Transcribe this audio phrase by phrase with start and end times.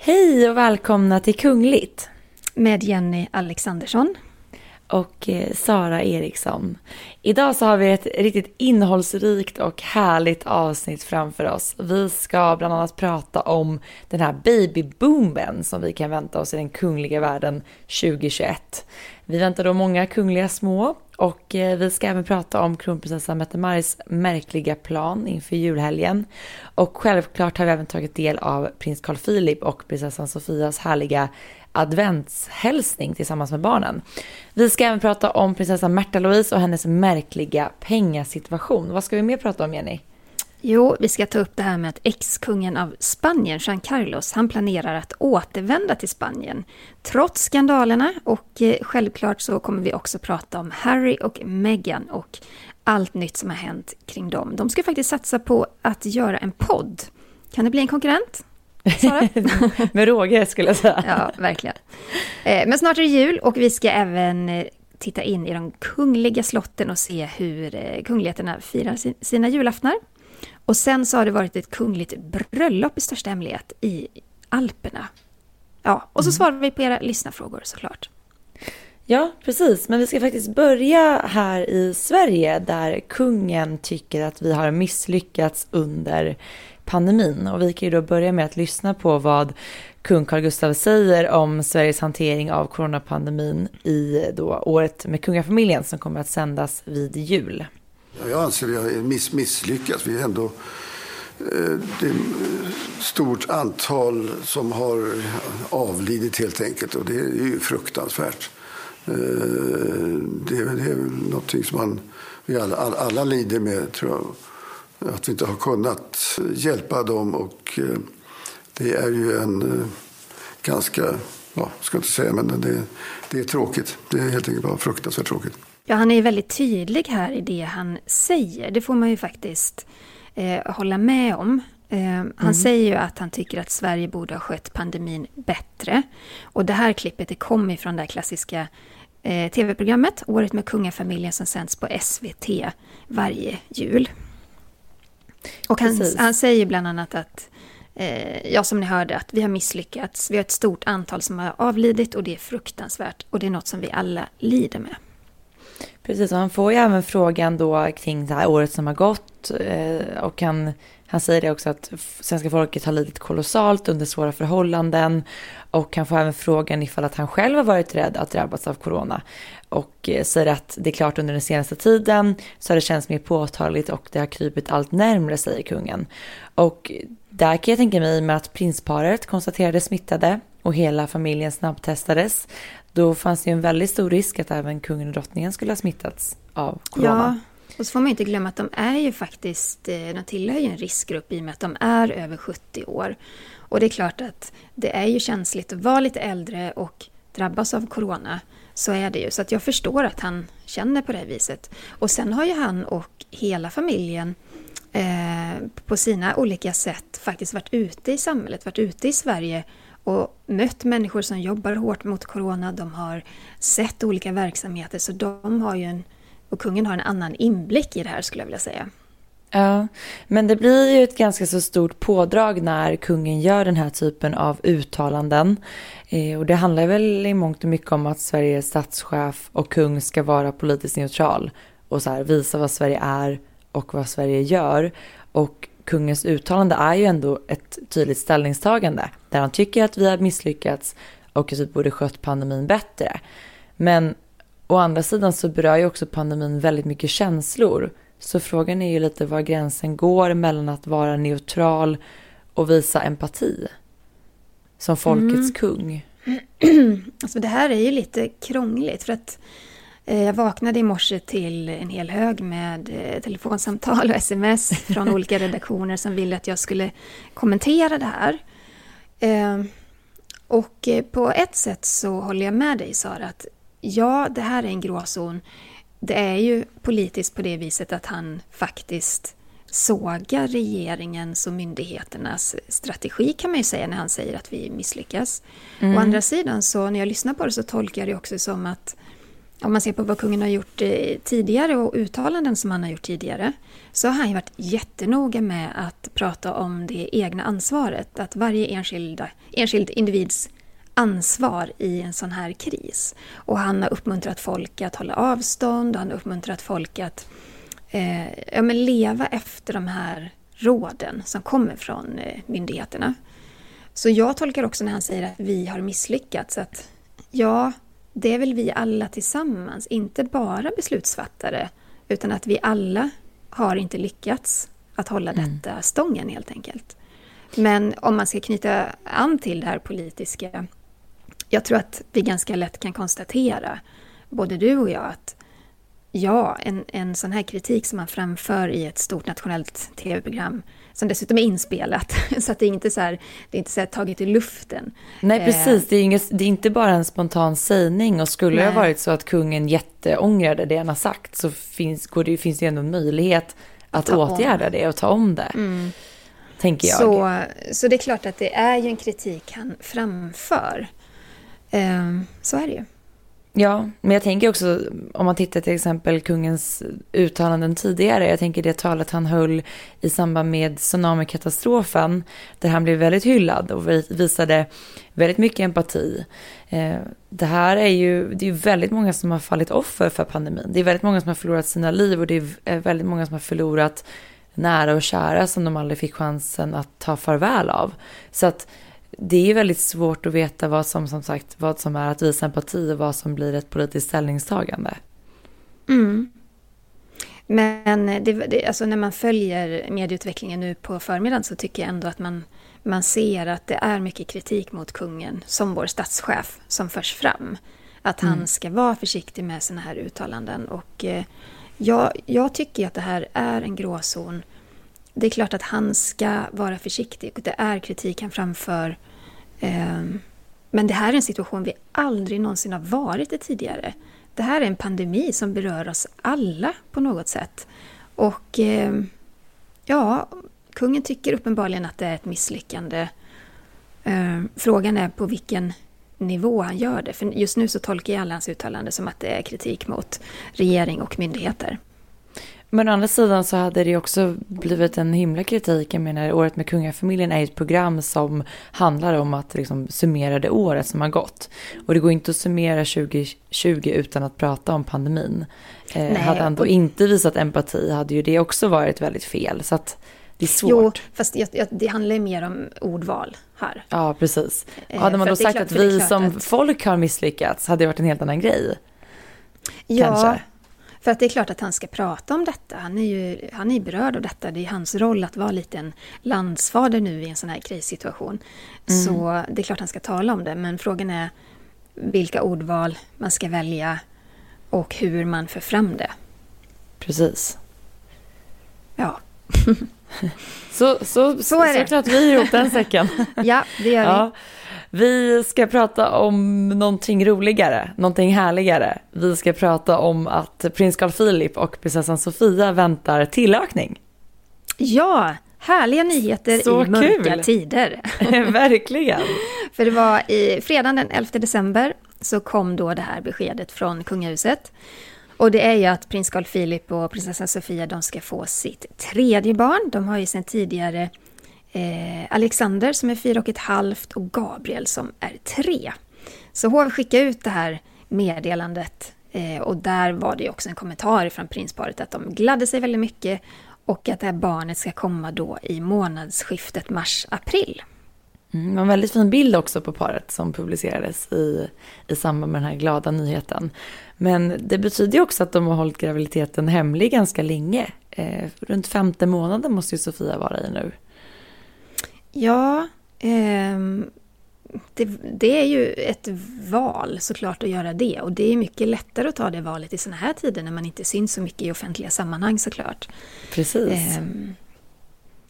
[0.00, 2.08] Hej och välkomna till Kungligt.
[2.54, 4.14] Med Jenny Alexandersson.
[4.88, 6.78] Och eh, Sara Eriksson.
[7.22, 11.74] Idag så har vi ett riktigt innehållsrikt och härligt avsnitt framför oss.
[11.78, 16.56] Vi ska bland annat prata om den här babyboomen som vi kan vänta oss i
[16.56, 17.62] den kungliga världen
[18.00, 18.86] 2021.
[19.24, 23.96] Vi väntar då många kungliga små och eh, vi ska även prata om kronprinsessan Mette-Maris
[24.06, 26.24] märkliga plan inför julhelgen.
[26.74, 31.28] Och självklart har vi även tagit del av prins Carl Philip och prinsessan Sofias härliga
[31.78, 34.02] adventshälsning tillsammans med barnen.
[34.54, 38.92] Vi ska även prata om prinsessan Märta Louise och hennes märkliga pengasituation.
[38.92, 40.00] Vad ska vi mer prata om Jenny?
[40.60, 44.48] Jo, vi ska ta upp det här med att ex-kungen av Spanien, Jean Carlos, han
[44.48, 46.64] planerar att återvända till Spanien
[47.02, 52.38] trots skandalerna och eh, självklart så kommer vi också prata om Harry och Meghan och
[52.84, 54.56] allt nytt som har hänt kring dem.
[54.56, 57.02] De ska faktiskt satsa på att göra en podd.
[57.52, 58.44] Kan det bli en konkurrent?
[59.92, 61.04] med råge skulle jag säga.
[61.06, 61.76] ja, verkligen.
[62.44, 64.66] Eh, men snart är det jul och vi ska även eh,
[64.98, 69.94] titta in i de kungliga slotten och se hur kungligheterna firar sina julaftnar.
[70.64, 72.14] Och sen så har det varit ett kungligt
[72.50, 74.08] bröllop i största hemlighet i
[74.48, 75.08] Alperna.
[75.82, 76.32] Ja, och så mm.
[76.32, 78.10] svarar vi på era lyssnarfrågor såklart.
[79.10, 79.88] Ja, precis.
[79.88, 85.66] Men vi ska faktiskt börja här i Sverige där kungen tycker att vi har misslyckats
[85.70, 86.36] under
[86.88, 87.46] pandemin.
[87.46, 89.52] Och vi kan ju då börja med att lyssna på vad
[90.02, 95.98] kung Carl Gustaf säger om Sveriges hantering av coronapandemin i då året med kungafamiljen som
[95.98, 97.64] kommer att sändas vid jul.
[98.30, 100.06] Jag anser att vi har miss, misslyckats.
[100.06, 100.44] Vi är ändå
[101.38, 102.14] eh, det är
[103.00, 105.12] stort antal som har
[105.70, 108.50] avlidit helt enkelt och det är ju fruktansvärt.
[109.06, 109.14] Eh,
[110.46, 110.96] det är, det är
[111.30, 112.00] någonting som man,
[112.46, 114.26] vi alla, alla lider med tror jag.
[114.98, 117.98] Att vi inte har kunnat hjälpa dem och eh,
[118.74, 119.84] det är ju en
[120.62, 121.14] ganska,
[121.54, 122.82] ja, ska inte säga men det,
[123.30, 123.98] det är tråkigt.
[124.10, 125.58] Det är helt enkelt bara fruktansvärt tråkigt.
[125.84, 128.70] Ja, han är väldigt tydlig här i det han säger.
[128.70, 129.86] Det får man ju faktiskt
[130.34, 131.60] eh, hålla med om.
[131.88, 132.54] Eh, han mm.
[132.54, 136.02] säger ju att han tycker att Sverige borde ha skött pandemin bättre.
[136.42, 138.68] Och det här klippet det kommer från det klassiska
[139.22, 142.48] eh, tv-programmet Året med kungafamiljen som sänds på SVT
[143.08, 144.08] varje jul.
[145.68, 147.48] Och han, han säger bland annat att
[147.94, 150.30] eh, ja, som ni hörde, att vi har misslyckats.
[150.30, 153.26] Vi har ett stort antal som har avlidit och det är fruktansvärt.
[153.30, 154.94] Och det är något som vi alla lider med.
[156.02, 159.50] Precis, och han får ju även frågan då kring det här året som har gått.
[159.60, 160.72] Eh, och han,
[161.06, 165.22] han säger det också att svenska folket har lidit kolossalt under svåra förhållanden.
[165.70, 168.74] Och han får även frågan ifall att han själv har varit rädd att drabbas av
[168.74, 169.22] corona.
[169.68, 173.08] Och eh, säger att det är klart under den senaste tiden så har det känts
[173.08, 176.06] mer påtagligt och det har krypit allt närmre, säger kungen.
[176.54, 176.92] Och
[177.30, 182.48] där kan jag tänka mig med att prinsparet konstaterades smittade och hela familjen snabbtestades
[182.92, 185.76] då fanns det ju en väldigt stor risk att även kungen och drottningen skulle ha
[185.76, 187.40] smittats av corona.
[187.68, 190.58] Ja, och så får man inte glömma att de är ju faktiskt, eh, de tillhör
[190.58, 193.16] ju en riskgrupp i och med att de är över 70 år.
[193.54, 197.74] Och det är klart att det är ju känsligt att vara lite äldre och drabbas
[197.74, 198.40] av corona.
[198.78, 199.30] Så är det ju.
[199.30, 201.70] Så att jag förstår att han känner på det viset.
[201.88, 204.34] Och sen har ju han och hela familjen
[204.92, 209.64] eh, på sina olika sätt faktiskt varit ute i samhället, varit ute i Sverige
[210.04, 212.72] och mött människor som jobbar hårt mot corona.
[212.72, 213.24] De har
[213.58, 216.04] sett olika verksamheter så de har ju en,
[216.48, 218.90] och kungen har en annan inblick i det här skulle jag vilja säga.
[219.50, 219.88] Ja,
[220.26, 224.34] men det blir ju ett ganska så stort pådrag när kungen gör den här typen
[224.34, 225.56] av uttalanden.
[226.08, 230.00] Eh, och det handlar väl i mångt och mycket om att Sveriges statschef och kung
[230.00, 231.50] ska vara politiskt neutral
[231.88, 233.40] och så här, visa vad Sverige är
[233.72, 234.92] och vad Sverige gör.
[235.32, 240.18] Och kungens uttalande är ju ändå ett tydligt ställningstagande där han tycker att vi har
[240.18, 240.94] misslyckats
[241.32, 243.20] och att vi borde skött pandemin bättre.
[243.76, 244.14] Men
[244.66, 247.90] å andra sidan så berör ju också pandemin väldigt mycket känslor.
[248.18, 251.96] Så frågan är ju lite var gränsen går mellan att vara neutral
[252.54, 253.66] och visa empati.
[254.78, 255.52] Som folkets mm.
[255.52, 256.06] kung.
[257.22, 259.38] Alltså det här är ju lite krångligt för att
[260.08, 265.08] Eh, jag vaknade i morse till en hel hög med eh, telefonsamtal och sms från
[265.14, 266.90] olika redaktioner som ville att jag skulle
[267.34, 268.38] kommentera det här.
[269.20, 269.64] Eh,
[270.46, 273.46] och på ett sätt så håller jag med dig Sara att
[273.80, 275.40] ja, det här är en gråzon.
[276.00, 279.34] Det är ju politiskt på det viset att han faktiskt
[279.70, 285.42] sågar regeringens och myndigheternas strategi kan man ju säga när han säger att vi misslyckas.
[285.80, 285.96] Mm.
[285.96, 288.66] Å andra sidan så när jag lyssnar på det så tolkar jag det också som
[288.66, 288.96] att
[289.62, 292.90] om man ser på vad kungen har gjort eh, tidigare och uttalanden som han har
[292.90, 293.52] gjort tidigare
[293.92, 298.18] så har han ju varit jättenoga med att prata om det egna ansvaret.
[298.18, 300.48] Att varje enskilda, enskild individs
[300.98, 303.14] ansvar i en sån här kris.
[303.34, 307.28] Och han har uppmuntrat folk att hålla avstånd, han har uppmuntrat folk att
[307.88, 313.14] eh, ja, men leva efter de här råden som kommer från eh, myndigheterna.
[313.94, 316.88] Så jag tolkar också när han säger att vi har misslyckats att
[317.30, 317.72] ja,
[318.12, 321.68] det är väl vi alla tillsammans, inte bara beslutsfattare,
[322.08, 323.10] utan att vi alla
[323.50, 325.44] har inte lyckats att hålla mm.
[325.44, 326.96] detta stången helt enkelt.
[327.54, 330.66] Men om man ska knyta an till det här politiska,
[331.48, 333.80] jag tror att vi ganska lätt kan konstatera,
[334.28, 335.36] både du och jag, att
[336.12, 340.62] ja, en, en sån här kritik som man framför i ett stort nationellt tv-program
[340.92, 342.12] som dessutom är inspelat.
[342.40, 344.90] Så att det är inte så här, det är inte så taget i luften.
[345.20, 345.88] Nej, precis.
[345.88, 348.20] Det är, inget, det är inte bara en spontan sägning.
[348.20, 348.64] Och skulle Nej.
[348.64, 352.36] det ha varit så att kungen jätteångrade det han har sagt så finns, går det,
[352.36, 353.56] finns det ändå en möjlighet
[353.90, 354.72] att åtgärda om.
[354.72, 355.50] det och ta om det.
[355.54, 355.90] Mm.
[356.60, 356.98] Tänker jag.
[356.98, 357.38] Så,
[357.72, 360.88] så det är klart att det är ju en kritik han framför.
[361.70, 362.84] Eh, så är det ju.
[363.60, 364.80] Ja, men jag tänker också
[365.14, 366.82] om man tittar till exempel kungens
[367.12, 368.28] uttalanden tidigare.
[368.28, 369.62] Jag tänker det talet han höll
[370.00, 372.24] i samband med tsunamikatastrofen.
[372.58, 374.66] Där han blev väldigt hyllad och visade
[375.12, 376.24] väldigt mycket empati.
[376.68, 380.66] Ehm, det här är ju, det är väldigt många som har fallit offer för pandemin.
[380.68, 383.26] Det är väldigt många som har förlorat sina liv och det är eh, väldigt många
[383.26, 384.04] som har förlorat
[384.54, 387.94] nära och kära som de aldrig fick chansen att ta farväl av.
[388.30, 388.66] Så att
[389.20, 392.46] det är väldigt svårt att veta vad som, som sagt, vad som är att visa
[392.46, 394.96] empati och vad som blir ett politiskt ställningstagande.
[395.88, 396.30] Mm.
[397.46, 402.08] Men det, det, alltså när man följer medieutvecklingen nu på förmiddagen så tycker jag ändå
[402.08, 402.44] att man,
[402.82, 407.56] man ser att det är mycket kritik mot kungen som vår statschef som förs fram.
[408.02, 408.46] Att han mm.
[408.46, 410.68] ska vara försiktig med sådana här uttalanden.
[410.68, 411.24] Och eh,
[411.76, 414.42] jag, jag tycker att det här är en gråzon.
[415.14, 417.32] Det är klart att han ska vara försiktig.
[417.34, 418.96] Det är kritik han framför.
[419.60, 420.20] Ehm,
[420.70, 423.94] men det här är en situation vi aldrig någonsin har varit i tidigare.
[424.34, 427.66] Det här är en pandemi som berör oss alla på något sätt.
[428.14, 429.10] Och ehm,
[429.84, 430.28] ja,
[430.72, 433.08] kungen tycker uppenbarligen att det är ett misslyckande.
[434.04, 435.72] Ehm, frågan är på vilken
[436.18, 437.12] nivå han gör det.
[437.12, 440.20] För just nu så tolkar jag alla hans uttalanden som att det är kritik mot
[440.52, 441.78] regering och myndigheter.
[442.70, 445.94] Men å andra sidan så hade det också blivit en himla kritik.
[445.94, 448.42] Jag menar, Året med kungafamiljen är ett program som
[448.72, 451.50] handlar om att liksom summera det året som har gått.
[451.86, 455.46] Och det går inte att summera 2020 utan att prata om pandemin.
[455.94, 459.62] Eh, hade han då inte visat empati hade ju det också varit väldigt fel.
[459.62, 459.96] Så att
[460.36, 461.02] det är svårt.
[461.04, 461.36] Jo, fast
[461.70, 463.84] det handlar mer om ordval här.
[463.88, 464.66] Ja, precis.
[464.88, 466.44] Eh, hade man då sagt klart, att vi som att...
[466.44, 468.78] folk har misslyckats hade det varit en helt annan grej.
[469.86, 470.42] Ja, Kanske.
[471.00, 472.76] För att det är klart att han ska prata om detta.
[472.76, 474.50] Han är ju han är berörd av detta.
[474.50, 475.92] Det är hans roll att vara lite en
[476.22, 478.38] landsfader nu i en sån här krissituation.
[478.88, 479.04] Mm.
[479.04, 480.54] Så det är klart han ska tala om det.
[480.54, 481.30] Men frågan är
[481.94, 484.00] vilka ordval man ska välja
[484.70, 486.10] och hur man för fram det.
[486.98, 487.58] Precis.
[488.96, 489.20] Ja.
[490.70, 491.80] så, så, så, är det.
[491.80, 493.08] Såklart vi ihop den säcken.
[493.36, 494.08] ja, det gör vi.
[494.08, 494.32] Ja.
[494.90, 498.98] Vi ska prata om någonting roligare, någonting härligare.
[499.10, 504.00] Vi ska prata om att prins Carl Philip och prinsessan Sofia väntar tillökning.
[504.76, 507.42] Ja, härliga nyheter Så i mörka kul.
[507.42, 508.00] tider.
[508.52, 509.20] Verkligen.
[509.72, 514.04] För det var i fredagen den 11 december så kom då det här beskedet från
[514.04, 514.72] kungahuset.
[515.36, 518.86] Och det är ju att prins Carl Philip och prinsessan Sofia de ska få sitt
[518.96, 519.90] tredje barn.
[519.92, 521.10] De har ju sedan tidigare
[521.72, 525.92] eh, Alexander som är fyra och ett halvt och Gabriel som är tre.
[526.52, 531.28] Så hov skickade ut det här meddelandet eh, och där var det också en kommentar
[531.28, 533.40] från prinsparet att de gladde sig väldigt mycket
[533.84, 537.82] och att det här barnet ska komma då i månadsskiftet mars-april.
[538.52, 541.68] Mm, det var en väldigt fin bild också på paret som publicerades i,
[542.08, 543.70] i samband med den här glada nyheten.
[544.16, 547.92] Men det betyder ju också att de har hållit graviditeten hemlig ganska länge.
[548.10, 550.92] Eh, runt femte månaden måste ju Sofia vara i nu.
[552.40, 553.78] Ja, eh,
[554.94, 556.28] det, det, är ju ett
[556.70, 558.20] val såklart att göra det.
[558.20, 560.84] Och det är mycket lättare att ta det valet i sådana här tider när man
[560.84, 563.08] inte syns så mycket i offentliga sammanhang såklart.
[563.52, 563.92] Precis.
[563.92, 564.22] Eh,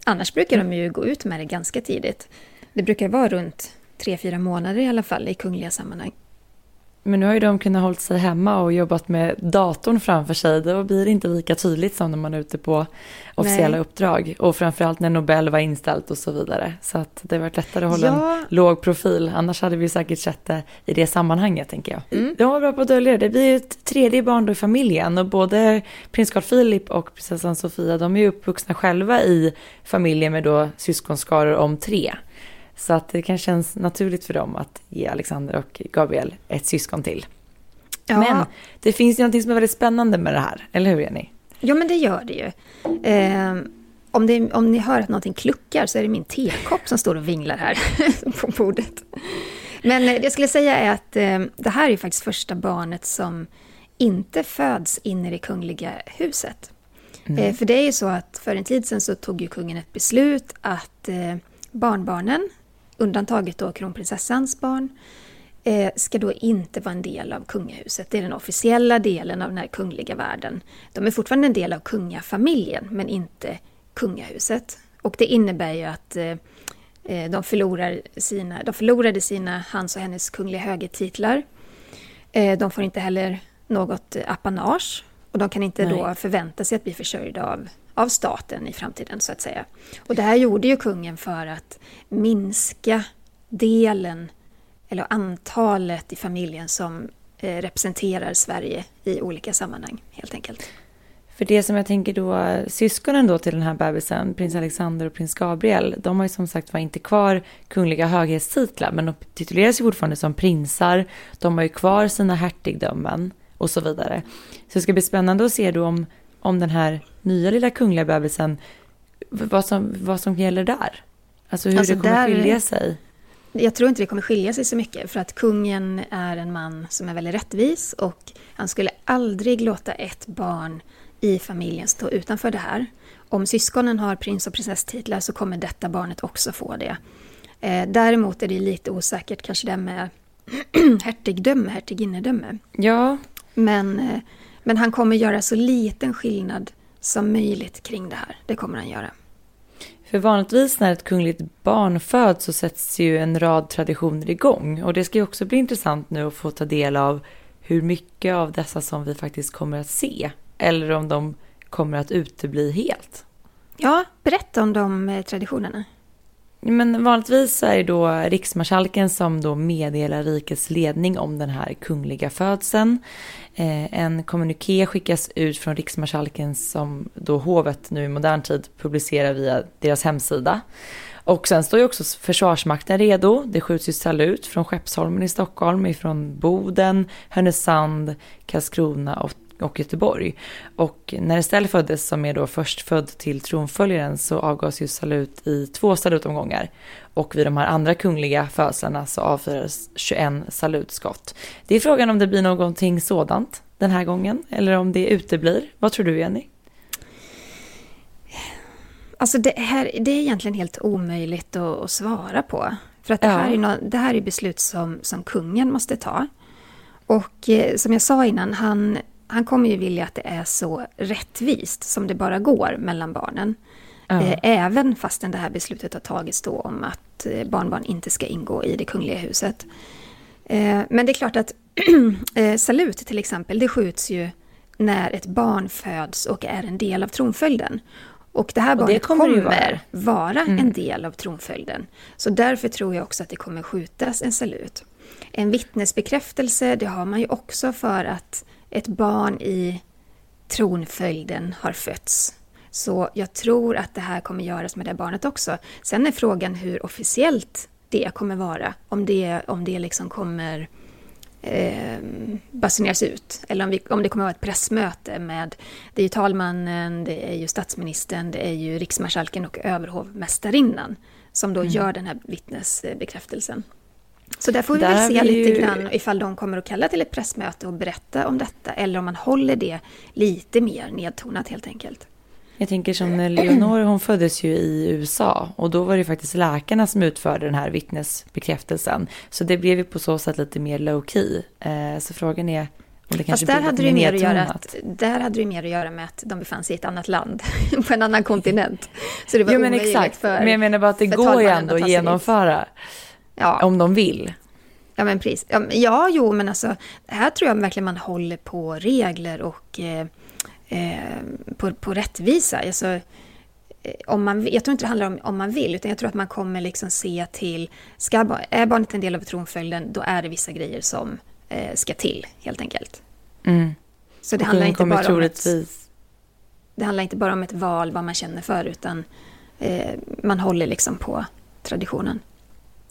[0.05, 2.29] annars brukar de ju gå ut med det ganska tidigt.
[2.73, 6.13] Det brukar vara runt tre, fyra månader i alla fall i kungliga sammanhang.
[7.09, 10.61] Men nu har ju de kunnat hålla sig hemma och jobbat med datorn framför sig.
[10.61, 12.87] Då blir det inte lika tydligt som när man är ute på
[13.35, 13.81] officiella Nej.
[13.81, 14.35] uppdrag.
[14.39, 16.73] Och framförallt när Nobel var inställt och så vidare.
[16.83, 18.37] Så att det har varit lättare att hålla ja.
[18.37, 19.33] en låg profil.
[19.35, 22.19] Annars hade vi säkert sett det i det sammanhanget tänker jag.
[22.19, 22.35] Mm.
[22.39, 23.19] De var bra på att dölja det.
[23.19, 25.19] Det blir ju ett tredje barn då i familjen.
[25.19, 29.53] Och både prins Carl Philip och prinsessan Sofia de är ju uppvuxna själva i
[29.85, 32.15] familjer med då syskonskaror om tre.
[32.79, 37.03] Så att det kan kännas naturligt för dem att ge Alexander och Gabriel ett syskon
[37.03, 37.27] till.
[38.07, 38.19] Ja.
[38.19, 38.45] Men
[38.81, 41.29] det finns ju någonting som är väldigt spännande med det här, eller hur Jenny?
[41.61, 42.51] Ja, men det gör det ju.
[43.13, 43.55] Eh,
[44.11, 47.15] om, det, om ni hör att någonting kluckar så är det min tekopp som står
[47.15, 47.79] och vinglar här
[48.41, 49.05] på bordet.
[49.83, 53.05] Men eh, det jag skulle säga är att eh, det här är faktiskt första barnet
[53.05, 53.47] som
[53.99, 56.71] inte föds in i det kungliga huset.
[57.25, 57.45] Mm.
[57.45, 59.77] Eh, för det är ju så att för en tid sedan så tog ju kungen
[59.77, 61.37] ett beslut att eh,
[61.71, 62.49] barnbarnen
[62.99, 64.89] undantaget då kronprinsessans barn,
[65.65, 68.11] eh, ska då inte vara en del av kungahuset.
[68.11, 70.61] Det är den officiella delen av den här kungliga världen.
[70.93, 73.59] De är fortfarande en del av kungafamiljen, men inte
[73.95, 74.79] kungahuset.
[75.03, 76.37] Och det innebär ju att eh,
[77.05, 81.43] eh, de, förlorar sina, de förlorade sina, hans och hennes kungliga högertitlar.
[82.59, 85.99] De får inte heller något apanage och de kan inte Nej.
[85.99, 89.65] då förvänta sig att bli försörjda av av staten i framtiden så att säga.
[90.07, 91.79] Och det här gjorde ju kungen för att
[92.09, 93.05] minska
[93.49, 94.31] delen
[94.89, 100.63] eller antalet i familjen som eh, representerar Sverige i olika sammanhang helt enkelt.
[101.37, 105.15] För det som jag tänker då, syskonen då till den här bebisen, prins Alexander och
[105.15, 109.81] prins Gabriel, de har ju som sagt var inte kvar kungliga höghetstitlar, men de tituleras
[109.81, 111.05] ju fortfarande som prinsar,
[111.39, 114.23] de har ju kvar sina hertigdömen och så vidare.
[114.69, 116.07] Så det ska bli spännande att se då om,
[116.41, 118.59] om den här nya lilla kungliga bebisen,
[119.31, 121.05] vad som, vad som gäller där.
[121.49, 122.97] Alltså hur alltså det kommer där, skilja sig.
[123.53, 126.87] Jag tror inte det kommer skilja sig så mycket för att kungen är en man
[126.91, 130.83] som är väldigt rättvis och han skulle aldrig låta ett barn
[131.21, 132.87] i familjen stå utanför det här.
[133.29, 136.97] Om syskonen har prins och prinsesstitlar så kommer detta barnet också få det.
[137.61, 140.09] Eh, däremot är det lite osäkert kanske det med
[141.03, 142.59] hertigdöme, hertiginnedöme.
[142.73, 143.17] Ja.
[143.55, 144.21] Men, eh,
[144.69, 146.71] men han kommer göra så liten skillnad
[147.01, 148.37] som möjligt kring det här.
[148.47, 149.11] Det kommer han göra.
[150.11, 154.83] För vanligtvis när ett kungligt barn föds så sätts ju en rad traditioner igång.
[154.83, 157.21] Och det ska ju också bli intressant nu att få ta del av
[157.61, 160.31] hur mycket av dessa som vi faktiskt kommer att se.
[160.59, 161.35] Eller om de
[161.71, 163.25] kommer att utebli helt.
[163.77, 165.85] Ja, berätta om de eh, traditionerna.
[166.61, 172.31] Men vanligtvis är det då riksmarskalken som då meddelar rikets ledning om den här kungliga
[172.31, 172.99] födseln.
[173.55, 179.33] Eh, en kommuniké skickas ut från riksmarskalken som då hovet nu i modern tid publicerar
[179.33, 180.61] via deras hemsida.
[181.29, 183.45] Och sen står ju också Försvarsmakten redo.
[183.47, 188.15] Det skjuts ju salut från Skeppsholmen i Stockholm, ifrån Boden, Härnösand,
[188.47, 190.35] Karlskrona och och Göteborg.
[190.77, 195.47] Och när Estelle föddes, som är då först född till tronföljaren, så avgavs ju salut
[195.47, 196.71] i två salutomgångar.
[197.15, 201.35] Och vid de här andra kungliga födslarna så avfyrades 21 salutskott.
[201.67, 205.63] Det är frågan om det blir någonting sådant den här gången, eller om det uteblir.
[205.79, 206.49] Vad tror du, Jenny?
[209.19, 212.75] Alltså det, här, det är egentligen helt omöjligt att, att svara på.
[213.03, 216.27] För att det, här, är no, det här är beslut som, som kungen måste ta.
[217.07, 218.99] Och eh, som jag sa innan, han
[219.29, 223.55] han kommer ju vilja att det är så rättvist som det bara går mellan barnen.
[224.07, 224.23] Ja.
[224.23, 228.27] Eh, även fastän det här beslutet har tagits då om att eh, barnbarn inte ska
[228.27, 229.67] ingå i det kungliga huset.
[230.45, 231.53] Eh, men det är klart att
[232.61, 234.29] salut till exempel, det skjuts ju
[234.77, 237.81] när ett barn föds och är en del av tronföljden.
[238.33, 240.59] Och det här barnet det kommer, kommer vara, vara mm.
[240.59, 241.87] en del av tronföljden.
[242.17, 244.85] Så därför tror jag också att det kommer skjutas en salut.
[245.33, 249.83] En vittnesbekräftelse, det har man ju också för att ett barn i
[250.49, 252.35] tronföljden har fötts.
[252.71, 255.59] Så jag tror att det här kommer göras med det barnet också.
[255.83, 258.75] Sen är frågan hur officiellt det kommer vara.
[258.89, 260.69] Om det, om det liksom kommer
[261.43, 261.99] eh,
[262.51, 263.45] basuneras ut.
[263.49, 265.57] Eller om, vi, om det kommer vara ett pressmöte med,
[265.95, 270.97] det är ju talmannen, det är ju statsministern, det är ju riksmarskalken och överhovmästarinnan
[271.33, 271.73] som då mm.
[271.73, 273.63] gör den här vittnesbekräftelsen.
[274.39, 275.61] Så där får vi där väl se vi lite ju...
[275.61, 279.05] grann ifall de kommer att kalla till ett pressmöte och berätta om detta, eller om
[279.05, 279.79] man håller det
[280.13, 282.07] lite mer nedtonat helt enkelt.
[282.61, 286.87] Jag tänker som Leonor, hon föddes ju i USA och då var det faktiskt läkarna
[286.87, 289.07] som utförde den här vittnesbekräftelsen.
[289.31, 291.43] Så det blev ju på så sätt lite mer low key.
[291.61, 292.67] Eh, så frågan är
[293.11, 295.63] om det kanske Fast där hade, det mer att göra att, där hade det mer
[295.63, 297.43] att göra med att de befann sig i ett annat land,
[297.89, 298.91] på en annan kontinent.
[299.27, 300.17] Så det var jo, men exakt.
[300.17, 302.69] för Men jag menar bara att det går ju ändå att genomföra.
[303.39, 303.65] Ja.
[303.65, 304.33] Om de vill.
[304.95, 305.47] Ja, men precis.
[305.49, 306.77] Ja, ja, jo, men alltså,
[307.07, 310.07] här tror jag verkligen man håller på regler och eh,
[310.69, 311.21] eh,
[311.57, 312.59] på, på rättvisa.
[312.59, 313.01] Alltså, eh,
[314.07, 316.15] om man, jag tror inte det handlar om om man vill, utan jag tror att
[316.15, 320.29] man kommer liksom se till, ska, är barnet en del av tronföljden, då är det
[320.29, 321.19] vissa grejer som
[321.49, 323.03] eh, ska till, helt enkelt.
[323.45, 323.75] Mm.
[324.21, 325.47] Så det handlar, inte bara om ett,
[326.75, 329.05] det handlar inte bara om ett val, vad man känner för, utan
[329.59, 331.25] eh, man håller liksom på
[331.63, 332.21] traditionen.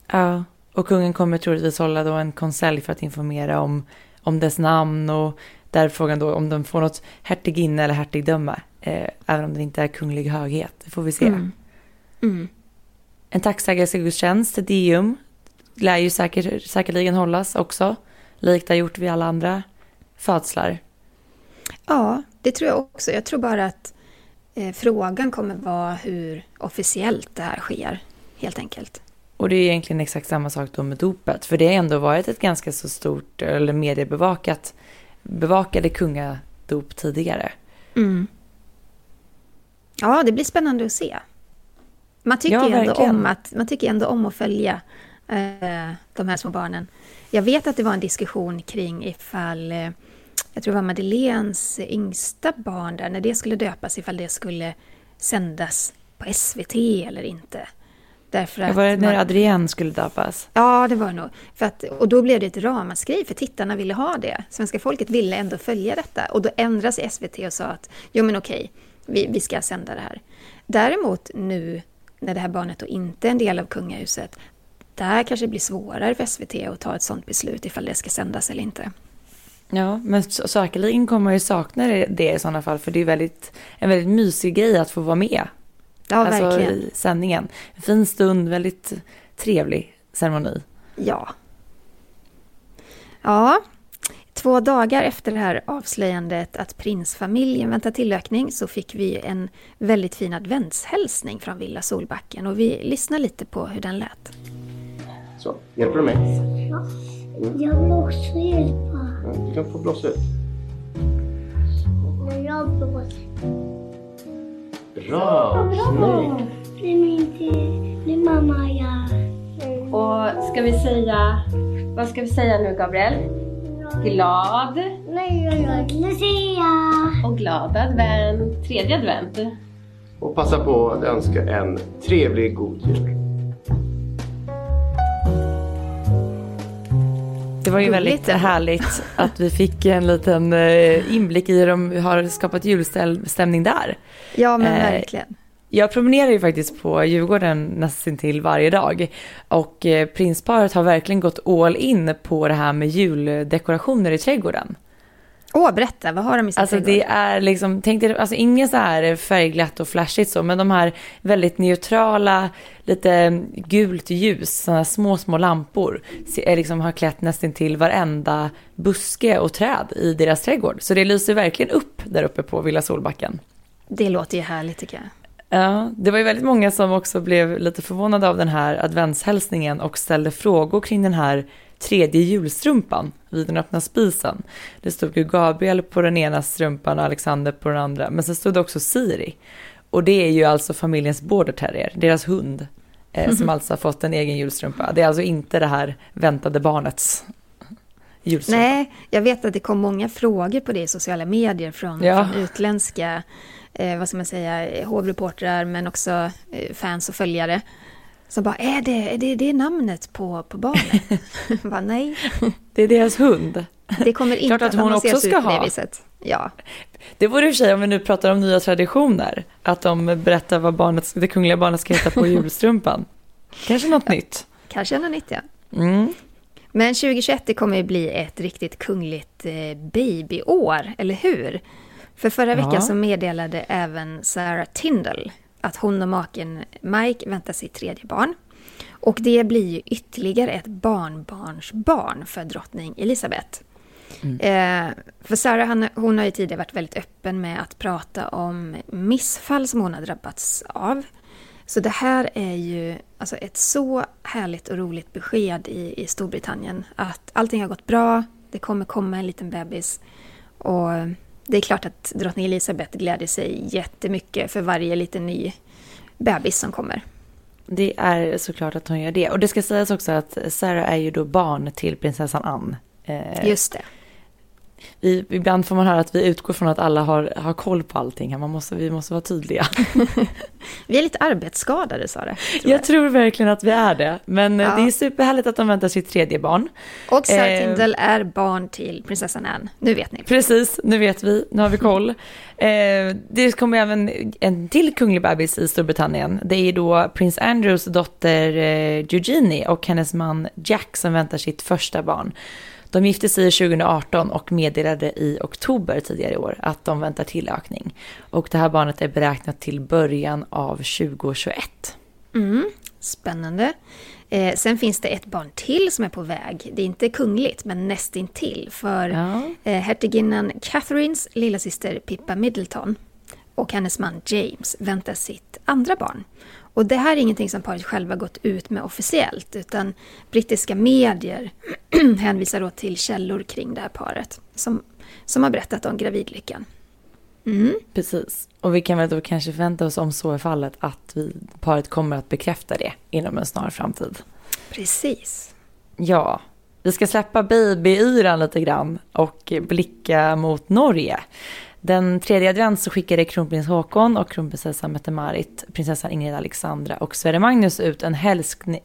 [0.07, 3.85] Ja, och kungen kommer troligtvis hålla då en konselj för att informera om,
[4.21, 5.39] om dess namn och
[5.71, 9.81] där frågan då om de får något hertiginne eller hertigdöme, eh, även om det inte
[9.81, 10.73] är kunglig höghet.
[10.83, 11.25] Det får vi se.
[11.25, 11.51] Mm.
[12.21, 12.47] Mm.
[13.29, 15.17] En tacksägelsegudstjänst, Dium,
[15.73, 17.95] lär ju säkert, säkerligen hållas också,
[18.39, 19.63] likt det har gjort vid alla andra
[20.17, 20.77] födslar.
[21.85, 23.11] Ja, det tror jag också.
[23.11, 23.93] Jag tror bara att
[24.55, 28.03] eh, frågan kommer vara hur officiellt det här sker,
[28.37, 29.01] helt enkelt.
[29.37, 32.27] Och det är egentligen exakt samma sak då med dopet, för det har ändå varit
[32.27, 34.73] ett ganska så stort, eller mediebevakat,
[35.23, 37.51] bevakade kungadop tidigare.
[37.95, 38.27] Mm.
[39.95, 41.17] Ja, det blir spännande att se.
[42.23, 44.81] Man tycker, ja, ändå om att, man tycker ändå om att följa
[45.27, 46.87] eh, de här små barnen.
[47.31, 49.89] Jag vet att det var en diskussion kring ifall eh,
[50.53, 54.73] jag tror det var Madeleines yngsta barn där, när det skulle döpas, ifall det skulle
[55.17, 57.67] sändas på SVT eller inte.
[58.29, 60.49] Därför att var det när man, Adrienne skulle döpas?
[60.53, 61.29] Ja, det var nog.
[61.55, 64.43] För att, och då blev det ett ramaskri, för tittarna ville ha det.
[64.49, 66.25] Svenska folket ville ändå följa detta.
[66.25, 68.71] Och då ändrades SVT och sa att jo men okej,
[69.05, 70.21] vi, vi ska sända det här.
[70.65, 71.81] Däremot nu,
[72.19, 74.39] när det här barnet då inte är en del av kungahuset,
[74.95, 78.09] där kanske det blir svårare för SVT att ta ett sådant beslut ifall det ska
[78.09, 78.91] sändas eller inte.
[79.69, 83.51] Ja, men säkerligen kommer man ju sakna det i sådana fall, för det är väldigt,
[83.79, 85.47] en väldigt mysig grej att få vara med.
[86.09, 86.71] Ja, alltså verkligen.
[86.73, 87.47] i sändningen.
[87.75, 88.93] En fin stund, väldigt
[89.35, 90.61] trevlig ceremoni.
[90.95, 91.29] Ja.
[93.21, 93.61] Ja,
[94.33, 100.15] två dagar efter det här avslöjandet att prinsfamiljen väntar tillökning så fick vi en väldigt
[100.15, 104.31] fin adventshälsning från Villa Solbacken och vi lyssnar lite på hur den lät.
[105.39, 106.15] Så, hjälper du mig?
[106.69, 106.87] Ja,
[107.59, 108.97] jag blåser hjälpa.
[109.47, 110.15] Du kan få blåsa ut.
[112.45, 113.86] Jag blåser.
[115.05, 115.69] Bra!
[115.71, 116.51] Snyggt!
[116.81, 117.27] Det är min
[118.05, 118.97] det är mamma gör.
[119.95, 121.43] Och ska vi säga,
[121.95, 123.13] vad ska vi säga nu Gabriel?
[124.03, 124.79] Glad?
[125.09, 127.27] Nej, jag gör Lucia!
[127.29, 129.39] Och glad advent, tredje advent.
[130.19, 133.26] Och passa på att önska en trevlig god jul.
[137.67, 141.97] Det var ju väldigt härligt att vi fick en liten eh, inblick i hur de
[141.97, 143.97] har skapat julstämning där.
[144.35, 145.25] Ja, men eh, verkligen.
[145.69, 149.07] Jag promenerar ju faktiskt på Djurgården nästan till varje dag
[149.47, 154.75] och eh, prinsparet har verkligen gått all in på det här med juldekorationer i trädgården.
[155.57, 156.93] Åh, berätta, vad har de i sin Alltså trädgård?
[156.93, 160.71] det är liksom, tänk dig, alltså inget så här färgglatt och flashigt så, men de
[160.71, 162.49] här väldigt neutrala,
[162.83, 166.01] lite gult ljus, sådana små, små lampor,
[166.37, 170.77] är liksom har klätt nästan till varenda buske och träd i deras trädgård.
[170.81, 173.39] Så det lyser verkligen upp där uppe på Villa Solbacken.
[173.87, 175.26] Det låter ju härligt tycker jag.
[175.49, 179.81] Ja, det var ju väldigt många som också blev lite förvånade av den här adventshälsningen
[179.81, 181.45] och ställde frågor kring den här
[181.79, 184.43] tredje julstrumpan vid den öppna spisen.
[184.81, 188.35] Det stod ju Gabriel på den ena strumpan och Alexander på den andra, men sen
[188.35, 189.35] stod det också Siri.
[189.89, 192.67] Och det är ju alltså familjens border terrier, deras hund,
[193.13, 193.37] eh, mm -hmm.
[193.37, 194.91] som alltså har fått en egen julstrumpa.
[194.95, 197.23] Det är alltså inte det här väntade barnets
[198.23, 198.61] julstrumpa.
[198.61, 202.27] Nej, jag vet att det kom många frågor på det i sociala medier från, ja.
[202.27, 203.23] från utländska
[203.77, 207.61] eh, vad ska man säga, hovreportrar men också eh, fans och följare.
[208.29, 211.21] Som bara, är det, är det, det är namnet på, på barnet?
[211.63, 212.15] bara, nej.
[212.73, 213.65] Det är deras hund.
[214.03, 215.65] Det kommer inte Klart att, att hon också ska ha.
[215.75, 216.01] Det.
[216.19, 216.51] Ja.
[217.17, 220.05] det vore i och för sig, om vi nu pratar om nya traditioner, att de
[220.05, 223.05] berättar vad barnet, det kungliga barnet ska heta på julstrumpan.
[223.67, 224.11] Kanske något ja.
[224.13, 224.47] nytt.
[224.67, 225.39] Kanske något nytt, ja.
[225.73, 226.13] Mm.
[226.71, 231.61] Men 2021 det kommer ju bli ett riktigt kungligt eh, babyår, eller hur?
[232.17, 232.81] För förra veckan ja.
[232.81, 238.33] så meddelade även Sarah Tindall att hon och maken Mike väntar sitt tredje barn.
[238.89, 243.61] Och det blir ju ytterligare ett barnbarnsbarn för drottning Elisabeth.
[244.21, 244.39] Mm.
[244.39, 248.75] Eh, för Sarah hon, hon har ju tidigare varit väldigt öppen med att prata om
[248.87, 251.03] missfall som hon har drabbats av.
[251.65, 256.85] Så det här är ju alltså ett så härligt och roligt besked i, i Storbritannien.
[256.95, 259.99] Att allting har gått bra, det kommer komma en liten bebis.
[260.57, 260.89] Och
[261.47, 265.53] det är klart att drottning Elisabeth gläder sig jättemycket för varje liten ny
[266.17, 267.01] bebis som kommer.
[267.65, 269.29] det är såklart att hon gör det.
[269.29, 272.77] Och det ska sägas också att Sarah är ju då barn till prinsessan Anne.
[273.03, 273.81] Eh, Just det.
[275.01, 277.99] Vi, ibland får man höra att vi utgår från att alla har, har koll på
[277.99, 278.31] allting.
[278.31, 278.37] här.
[278.37, 279.65] Man måste, vi måste vara tydliga.
[280.87, 282.35] Vi är lite arbetsskadade, sa det.
[282.63, 284.19] Jag tror verkligen att vi är det.
[284.25, 284.75] Men eh, Ja.
[284.75, 286.69] det är superhärligt att de väntar sitt tredje barn.
[287.09, 287.59] Och Sarah Eh.
[287.65, 289.67] Tindall är barn till prinsessan Anne.
[289.79, 290.23] Nu vet ni.
[290.23, 292.09] Precis, nu vet vi, nu har vi koll.
[292.09, 296.39] Eh, det kommer även en till kunglig bebis i Storbritannien.
[296.43, 301.61] Det är då prins Andrews dotter eh, Eugenie och hennes man Jack som väntar sitt
[301.61, 302.31] första barn.
[302.97, 307.95] De gifte sig 2018 och meddelade i oktober tidigare i år att de väntar tillökning.
[308.19, 311.97] Och det här barnet är beräknat till början av 2021.
[312.35, 313.73] Mm, spännande.
[314.29, 316.71] Eh, sen finns det ett barn till som är på väg.
[316.73, 318.67] Det är inte kungligt, men nästintill.
[318.71, 319.41] För Ja.
[319.63, 322.95] eh, hertiginnan Catherines lillasyster Pippa Middleton
[323.55, 326.23] och hennes man James väntar sitt andra barn.
[326.77, 329.93] Och det här är ingenting som paret själva gått ut med officiellt, utan
[330.31, 331.51] brittiska medier
[332.19, 334.83] hänvisar då till källor kring det här paret som,
[335.25, 336.65] som har berättat om gravidlyckan.
[337.45, 337.73] Mm.
[337.93, 338.49] Precis.
[338.61, 341.89] Och vi kan väl då kanske förvänta oss om så är fallet att vi, paret
[341.89, 344.17] kommer att bekräfta det inom en snar framtid.
[344.69, 345.55] Precis.
[345.95, 346.41] Ja,
[346.83, 351.19] vi ska släppa babyyran lite grann och blicka mot Norge.
[351.87, 357.39] Den tredje advent så skickade kronprins Håkon och kronprinsessan Mette-Marit, prinsessan Ingrid Alexandra och Sverre
[357.39, 358.81] Magnus ut en hälskning,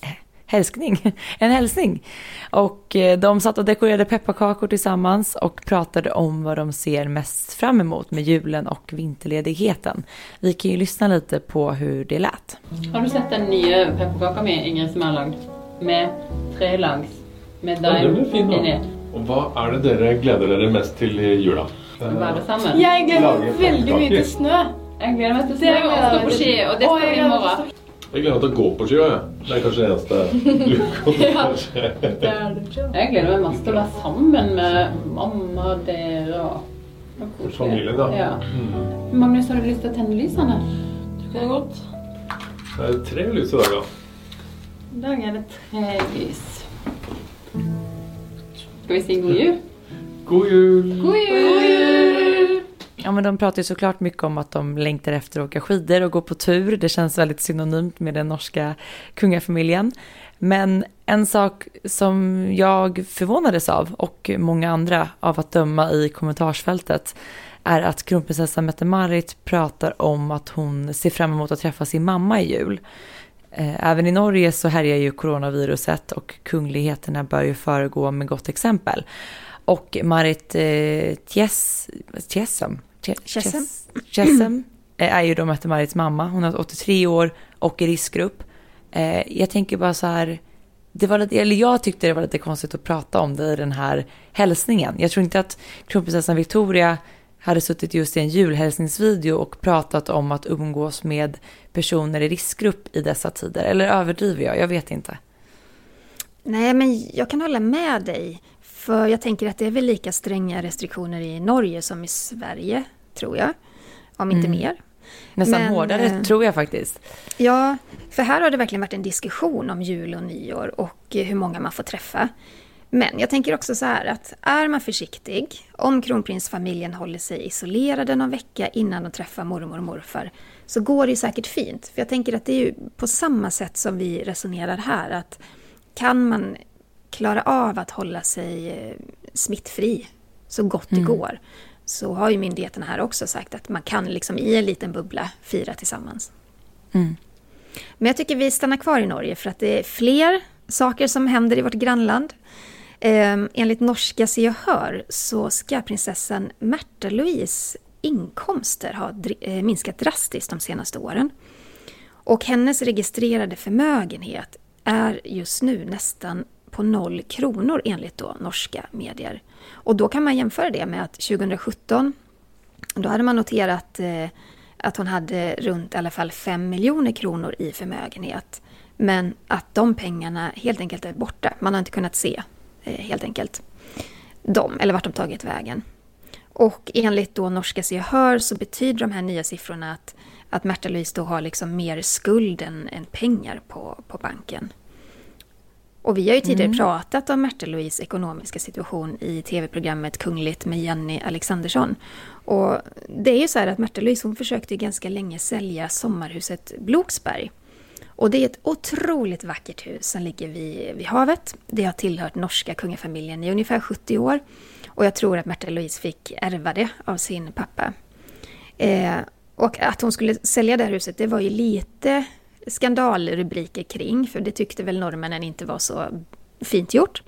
[0.47, 2.03] hälskning, en hälsning.
[2.51, 7.53] Och eh, de satt och dekorerade pepparkakor tillsammans och pratade om vad de ser mest
[7.53, 10.05] fram emot med julen och vinterledigheten.
[10.41, 12.57] Vi kan ju lyssna lite på hur det lät.
[12.93, 15.35] Har du sett den nye pepperkaka med Ingrid som er lagd?
[15.81, 16.09] Med
[16.59, 17.09] trelags
[17.61, 18.91] med Ja, den blir daim fin.
[19.13, 21.67] Og hva er det dere gleder dere mest til i jula?
[22.03, 22.81] Være sammen.
[22.81, 24.59] Jeg gleder Lage meg veldig mye til snø.
[25.03, 27.13] Jeg gleder meg til Det snø jeg stå meg på ski, og det skal jeg
[27.13, 27.71] vi i morgen.
[28.13, 29.21] Jeg gleder meg til å gå på ski jeg.
[29.47, 32.91] Det er kanskje det eneste du kommer til å.
[32.99, 34.27] Jeg gleder meg masse til å være sammen
[34.59, 36.61] med mamma, dere og
[37.23, 37.57] og koselig.
[37.57, 38.07] Familien, da.
[38.17, 38.31] Ja.
[38.37, 39.19] Mm.
[39.19, 40.59] Magnus, har du lyst til å tenne lysene?
[41.33, 41.83] Det er godt.
[42.73, 43.83] Det er tre lys i dag, da.
[44.93, 46.43] I dag er det tre lys.
[47.53, 49.61] Skal vi si god jul?
[50.33, 51.03] God jul!
[51.03, 52.63] God jul!
[52.97, 56.01] Ja, men de pratar ju såklart mycket om att de längtar efter att åka skidor
[56.01, 56.77] och gå på tur.
[56.77, 58.75] Det känns väldigt synonymt med den norska
[59.15, 59.93] kungafamiljen.
[60.39, 67.15] Men en sak som jag förvånades av och många andra av att döma i kommentarsfältet
[67.65, 72.41] är att kronprinsessan Mette-Marit pratar om att hon ser fram emot att träffa sin mamma
[72.41, 72.81] i jul.
[73.51, 78.49] Eh, Även i Norge så härjar ju coronaviruset och kungligheterna bör ju föregå med gott
[78.49, 79.05] exempel.
[79.65, 81.15] Och Marit eh.
[81.27, 81.89] Tjess-
[84.11, 84.65] Tjessem
[84.97, 86.29] eh, är ju då Mette-Marits mamma.
[86.29, 88.43] Hon är 83 år och i riskgrupp.
[88.91, 90.41] Eh, jag tänker bara så här,
[90.93, 93.57] det var lite, eller jag tyckte det var lite konstigt att prata om det i
[93.57, 94.95] den här hälsningen.
[94.99, 96.99] Jag tror inte att kronprinsessan Victoria
[97.39, 101.39] hade suttit just i en julhälsningsvideo och pratat om att umgås med
[101.73, 103.65] personer i riskgrupp i dessa tider.
[103.65, 104.59] Eller överdriver jag?
[104.59, 105.19] Jag vet inte.
[106.43, 108.43] Nej, men jag kan hålla med dig.
[108.83, 112.85] För jag tänker att det är väl lika stränga restriktioner i Norge som i Sverige,
[113.15, 113.53] tror jag.
[114.17, 114.61] Om inte Mm.
[114.61, 114.81] mer.
[115.35, 117.01] Nästan Men, hårdare eh, tror jag faktiskt.
[117.37, 117.77] Ja,
[118.11, 121.35] för här har det verkligen varit en diskussion om jul och nyår och eh, hur
[121.35, 122.29] många man får träffa.
[122.91, 128.17] Men jag tänker också så här att är man försiktig, om kronprinsfamiljen håller sig isolerade
[128.17, 130.31] någon vecka innan de träffar mormor och morfar,
[130.67, 131.89] så går det säkert fint.
[131.95, 135.39] För jag tänker att det är ju på samma sätt som vi resonerar här, att
[135.95, 136.57] kan man
[137.13, 138.97] klara av att hålla sig eh,
[139.35, 140.07] smittfri
[140.49, 141.41] så gott det går,
[141.85, 145.31] så har ju myndigheterna här också sagt att man kan liksom i en liten bubbla
[145.43, 146.33] fira tillsammans.
[146.93, 147.17] Mm.
[147.99, 151.27] Men jag tycker vi stannar kvar i Norge för att det är fler saker som
[151.27, 152.35] händer i vårt grannland.
[153.01, 159.99] Eh, enligt norska Se och Hör så ska prinsessan Märta Louise inkomster ha eh, minskat
[159.99, 161.31] drastiskt de senaste åren.
[162.09, 169.43] Och hennes registrerade förmögenhet är just nu nästan på noll kronor enligt då norska medier.
[169.71, 172.13] Och då kan man jämföra det med att 2017
[172.95, 174.29] då hade man noterat eh,
[174.77, 178.63] att hon hade runt i alla fall 5 miljoner kronor i förmögenhet.
[178.97, 181.55] Men att de pengarna helt enkelt är borta.
[181.59, 182.43] Man har inte kunnat se
[182.85, 183.63] eh, helt enkelt
[184.43, 185.83] dem, eller vart de tagit vägen.
[186.53, 190.15] Och enligt då norska Se Hör så betyder de här nya siffrorna att,
[190.51, 194.73] att Märta Louise då har liksom mer skuld än, än pengar på, på banken.
[196.03, 200.81] Och vi har ju tidigare pratat om Märta Louise ekonomiska situation i tv-programmet Kungligt med
[200.81, 201.97] Jenny Alexandersson.
[202.45, 206.73] Och det är ju så här att Märta Louise hon försökte ganska länge sälja sommarhuset
[206.79, 207.51] Bloksberg.
[208.07, 211.57] Och det är ett otroligt vackert hus som ligger vid, vid havet.
[211.67, 214.39] Det har tillhört norska kungafamiljen i ungefär 70 år.
[214.89, 217.93] Och jag tror att Märta Louise fick ärva det av sin pappa.
[218.79, 219.17] Eh,
[219.55, 222.25] och att hon skulle sälja det här huset, det var ju lite
[222.67, 226.05] skandalrubriker kring, för det tyckte väl norrmännen inte var så
[226.61, 227.23] fint gjort.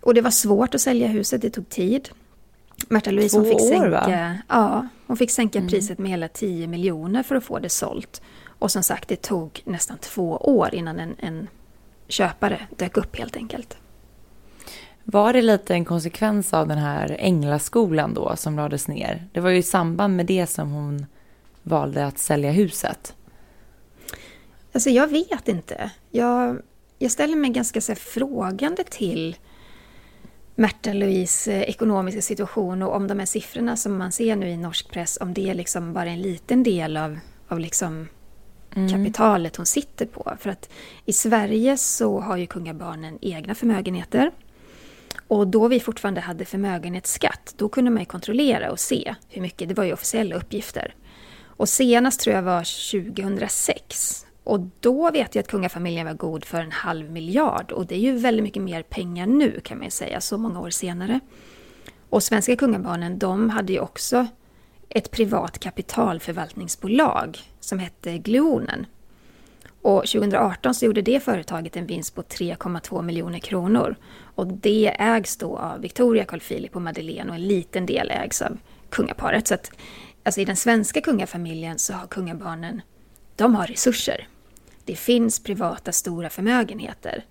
[0.00, 2.08] Och det var svårt att sälja huset, det tog tid.
[2.88, 4.38] Märta Louise Två hon fick år, sänka, va?
[4.48, 5.70] Ja, hon fick sänka Mm.
[5.70, 8.22] priset med hela 10 miljoner för att få det sålt.
[8.58, 11.48] Och som sagt, det tog nästan två år innan en, en
[12.08, 13.76] köpare dök upp helt enkelt.
[15.04, 19.26] Var det lite en konsekvens av den här Änglaskolan då som lades ner?
[19.32, 21.06] Det var ju i samband med det som hon
[21.62, 23.14] valde att sälja huset.
[24.76, 25.90] Alltså jag vet inte.
[26.10, 26.62] Jag,
[26.98, 29.36] jag ställer mig ganska så här, frågande till
[30.54, 34.56] Märta Louise eh, ekonomiska situation och om de här siffrorna som man ser nu i
[34.56, 38.08] norsk press, om det är liksom bara en liten del av, av liksom
[38.90, 40.36] kapitalet hon sitter på.
[40.40, 40.70] För att
[41.04, 44.30] i Sverige så har ju kungabarnen egna förmögenheter.
[45.28, 49.68] Och då vi fortfarande hade förmögenhetsskatt, då kunde man ju kontrollera och se hur mycket,
[49.68, 50.94] det var ju officiella uppgifter.
[51.42, 54.25] Och senast tror jag var 2006.
[54.46, 57.72] Och då vet jag att kungafamiljen var god för en halv miljard.
[57.72, 60.60] Och det är ju väldigt mycket mer pengar nu kan man ju säga, så många
[60.60, 61.20] år senare.
[62.10, 64.26] Och svenska kungabarnen, de hade ju också
[64.88, 68.86] ett privat kapitalförvaltningsbolag som hette Gluonen.
[69.82, 73.96] Och 2018 så gjorde det företaget en vinst på 3,2 miljoner kronor.
[74.34, 78.42] Och det ägs då av Victoria, Carl Philip och Madeleine och en liten del ägs
[78.42, 78.58] av
[78.90, 79.48] kungaparet.
[79.48, 79.70] Så att
[80.22, 82.82] alltså i den svenska kungafamiljen så har kungabarnen,
[83.36, 84.28] de har resurser.
[84.86, 87.24] Det finns privata stora förmögenheter.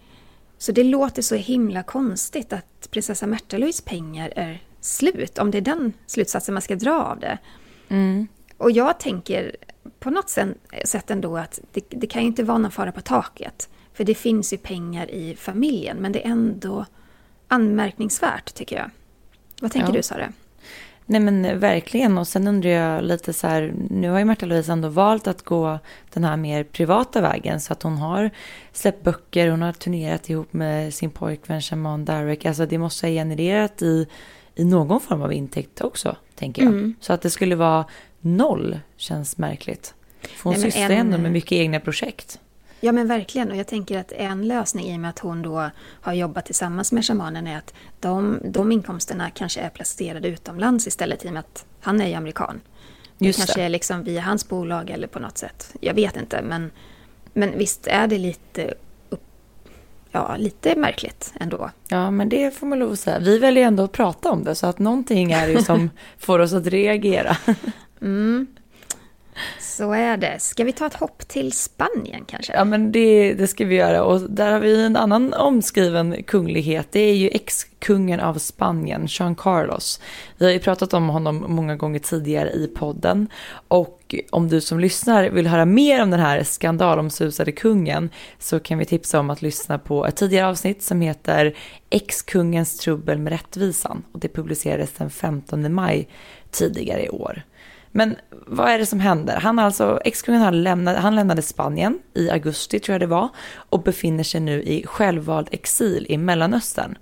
[0.57, 5.57] Så det låter så himla konstigt att prinsessa Märta Louise pengar är slut, om det
[5.57, 7.37] är den slutsatsen man ska dra av det.
[8.57, 9.55] Och jag tänker
[9.99, 10.29] på något
[10.85, 13.69] sätt ändå att det, det kan ju inte vara någon fara på taket.
[13.93, 16.85] För det finns ju pengar i familjen, men det är ändå
[17.47, 18.89] anmärkningsvärt tycker jag.
[19.61, 19.93] Vad tänker Ja.
[19.93, 20.33] du Sara?
[21.05, 24.71] Nej men verkligen och sen undrar jag lite så här, nu har ju Märta Louise
[24.71, 25.79] ändå valt att gå
[26.13, 28.29] den här mer privata vägen så att hon har
[28.73, 33.11] släppt böcker, hon har turnerat ihop med sin pojkvän Shaman Darek, alltså det måste ha
[33.11, 34.07] genererat i,
[34.55, 36.71] i någon form av intäkt också, tänker jag.
[36.71, 36.95] Mm.
[36.99, 37.85] Så att det skulle vara
[38.19, 39.93] noll känns märkligt.
[40.21, 42.39] För hon Nej, sysslar en- ändå med mycket egna projekt.
[42.85, 45.69] Ja men verkligen, och jag tänker att en lösning i och med att hon då
[46.01, 51.25] har jobbat tillsammans med shamanen är att de, de inkomsterna kanske är placerade utomlands istället
[51.25, 52.61] i och med att han är ju amerikan.
[53.17, 53.65] Det Just kanske det.
[53.65, 55.75] är liksom via hans bolag eller på något sätt.
[55.79, 56.71] Jag vet inte, men,
[57.33, 58.73] men visst är det lite,
[60.11, 61.69] ja, lite märkligt ändå.
[61.87, 63.19] Ja, men det får man lov att säga.
[63.19, 66.39] Vi väljer ändå att prata om det, så att någonting är det ju som får
[66.39, 67.37] oss att reagera.
[68.01, 68.47] Mm.
[69.59, 70.39] Så är det.
[70.39, 72.53] Ska vi ta ett hopp till Spanien kanske?
[72.53, 74.03] Ja, men det, det ska vi göra.
[74.03, 76.87] Och där har vi en annan omskriven kunglighet.
[76.91, 80.01] Det är ju ex-kungen av Spanien, Jean Carlos.
[80.37, 83.27] Vi har ju pratat om honom många gånger tidigare i podden.
[83.67, 88.77] Och om du som lyssnar vill höra mer om den här skandalomsusade kungen så kan
[88.77, 91.55] vi tipsa om att lyssna på ett tidigare avsnitt som heter
[91.89, 94.03] Ex-kungens trubbel med rättvisan.
[94.11, 96.07] Och det publicerades den 15 maj
[96.51, 97.43] tidigare i år.
[97.97, 99.39] Men vad är det som händer?
[99.39, 103.29] Han alltså, ex-kungen han lämnade, han lämnade Spanien i augusti tror jag det var
[103.69, 106.97] och befinner sig nu i självvald exil i Mellanöstern.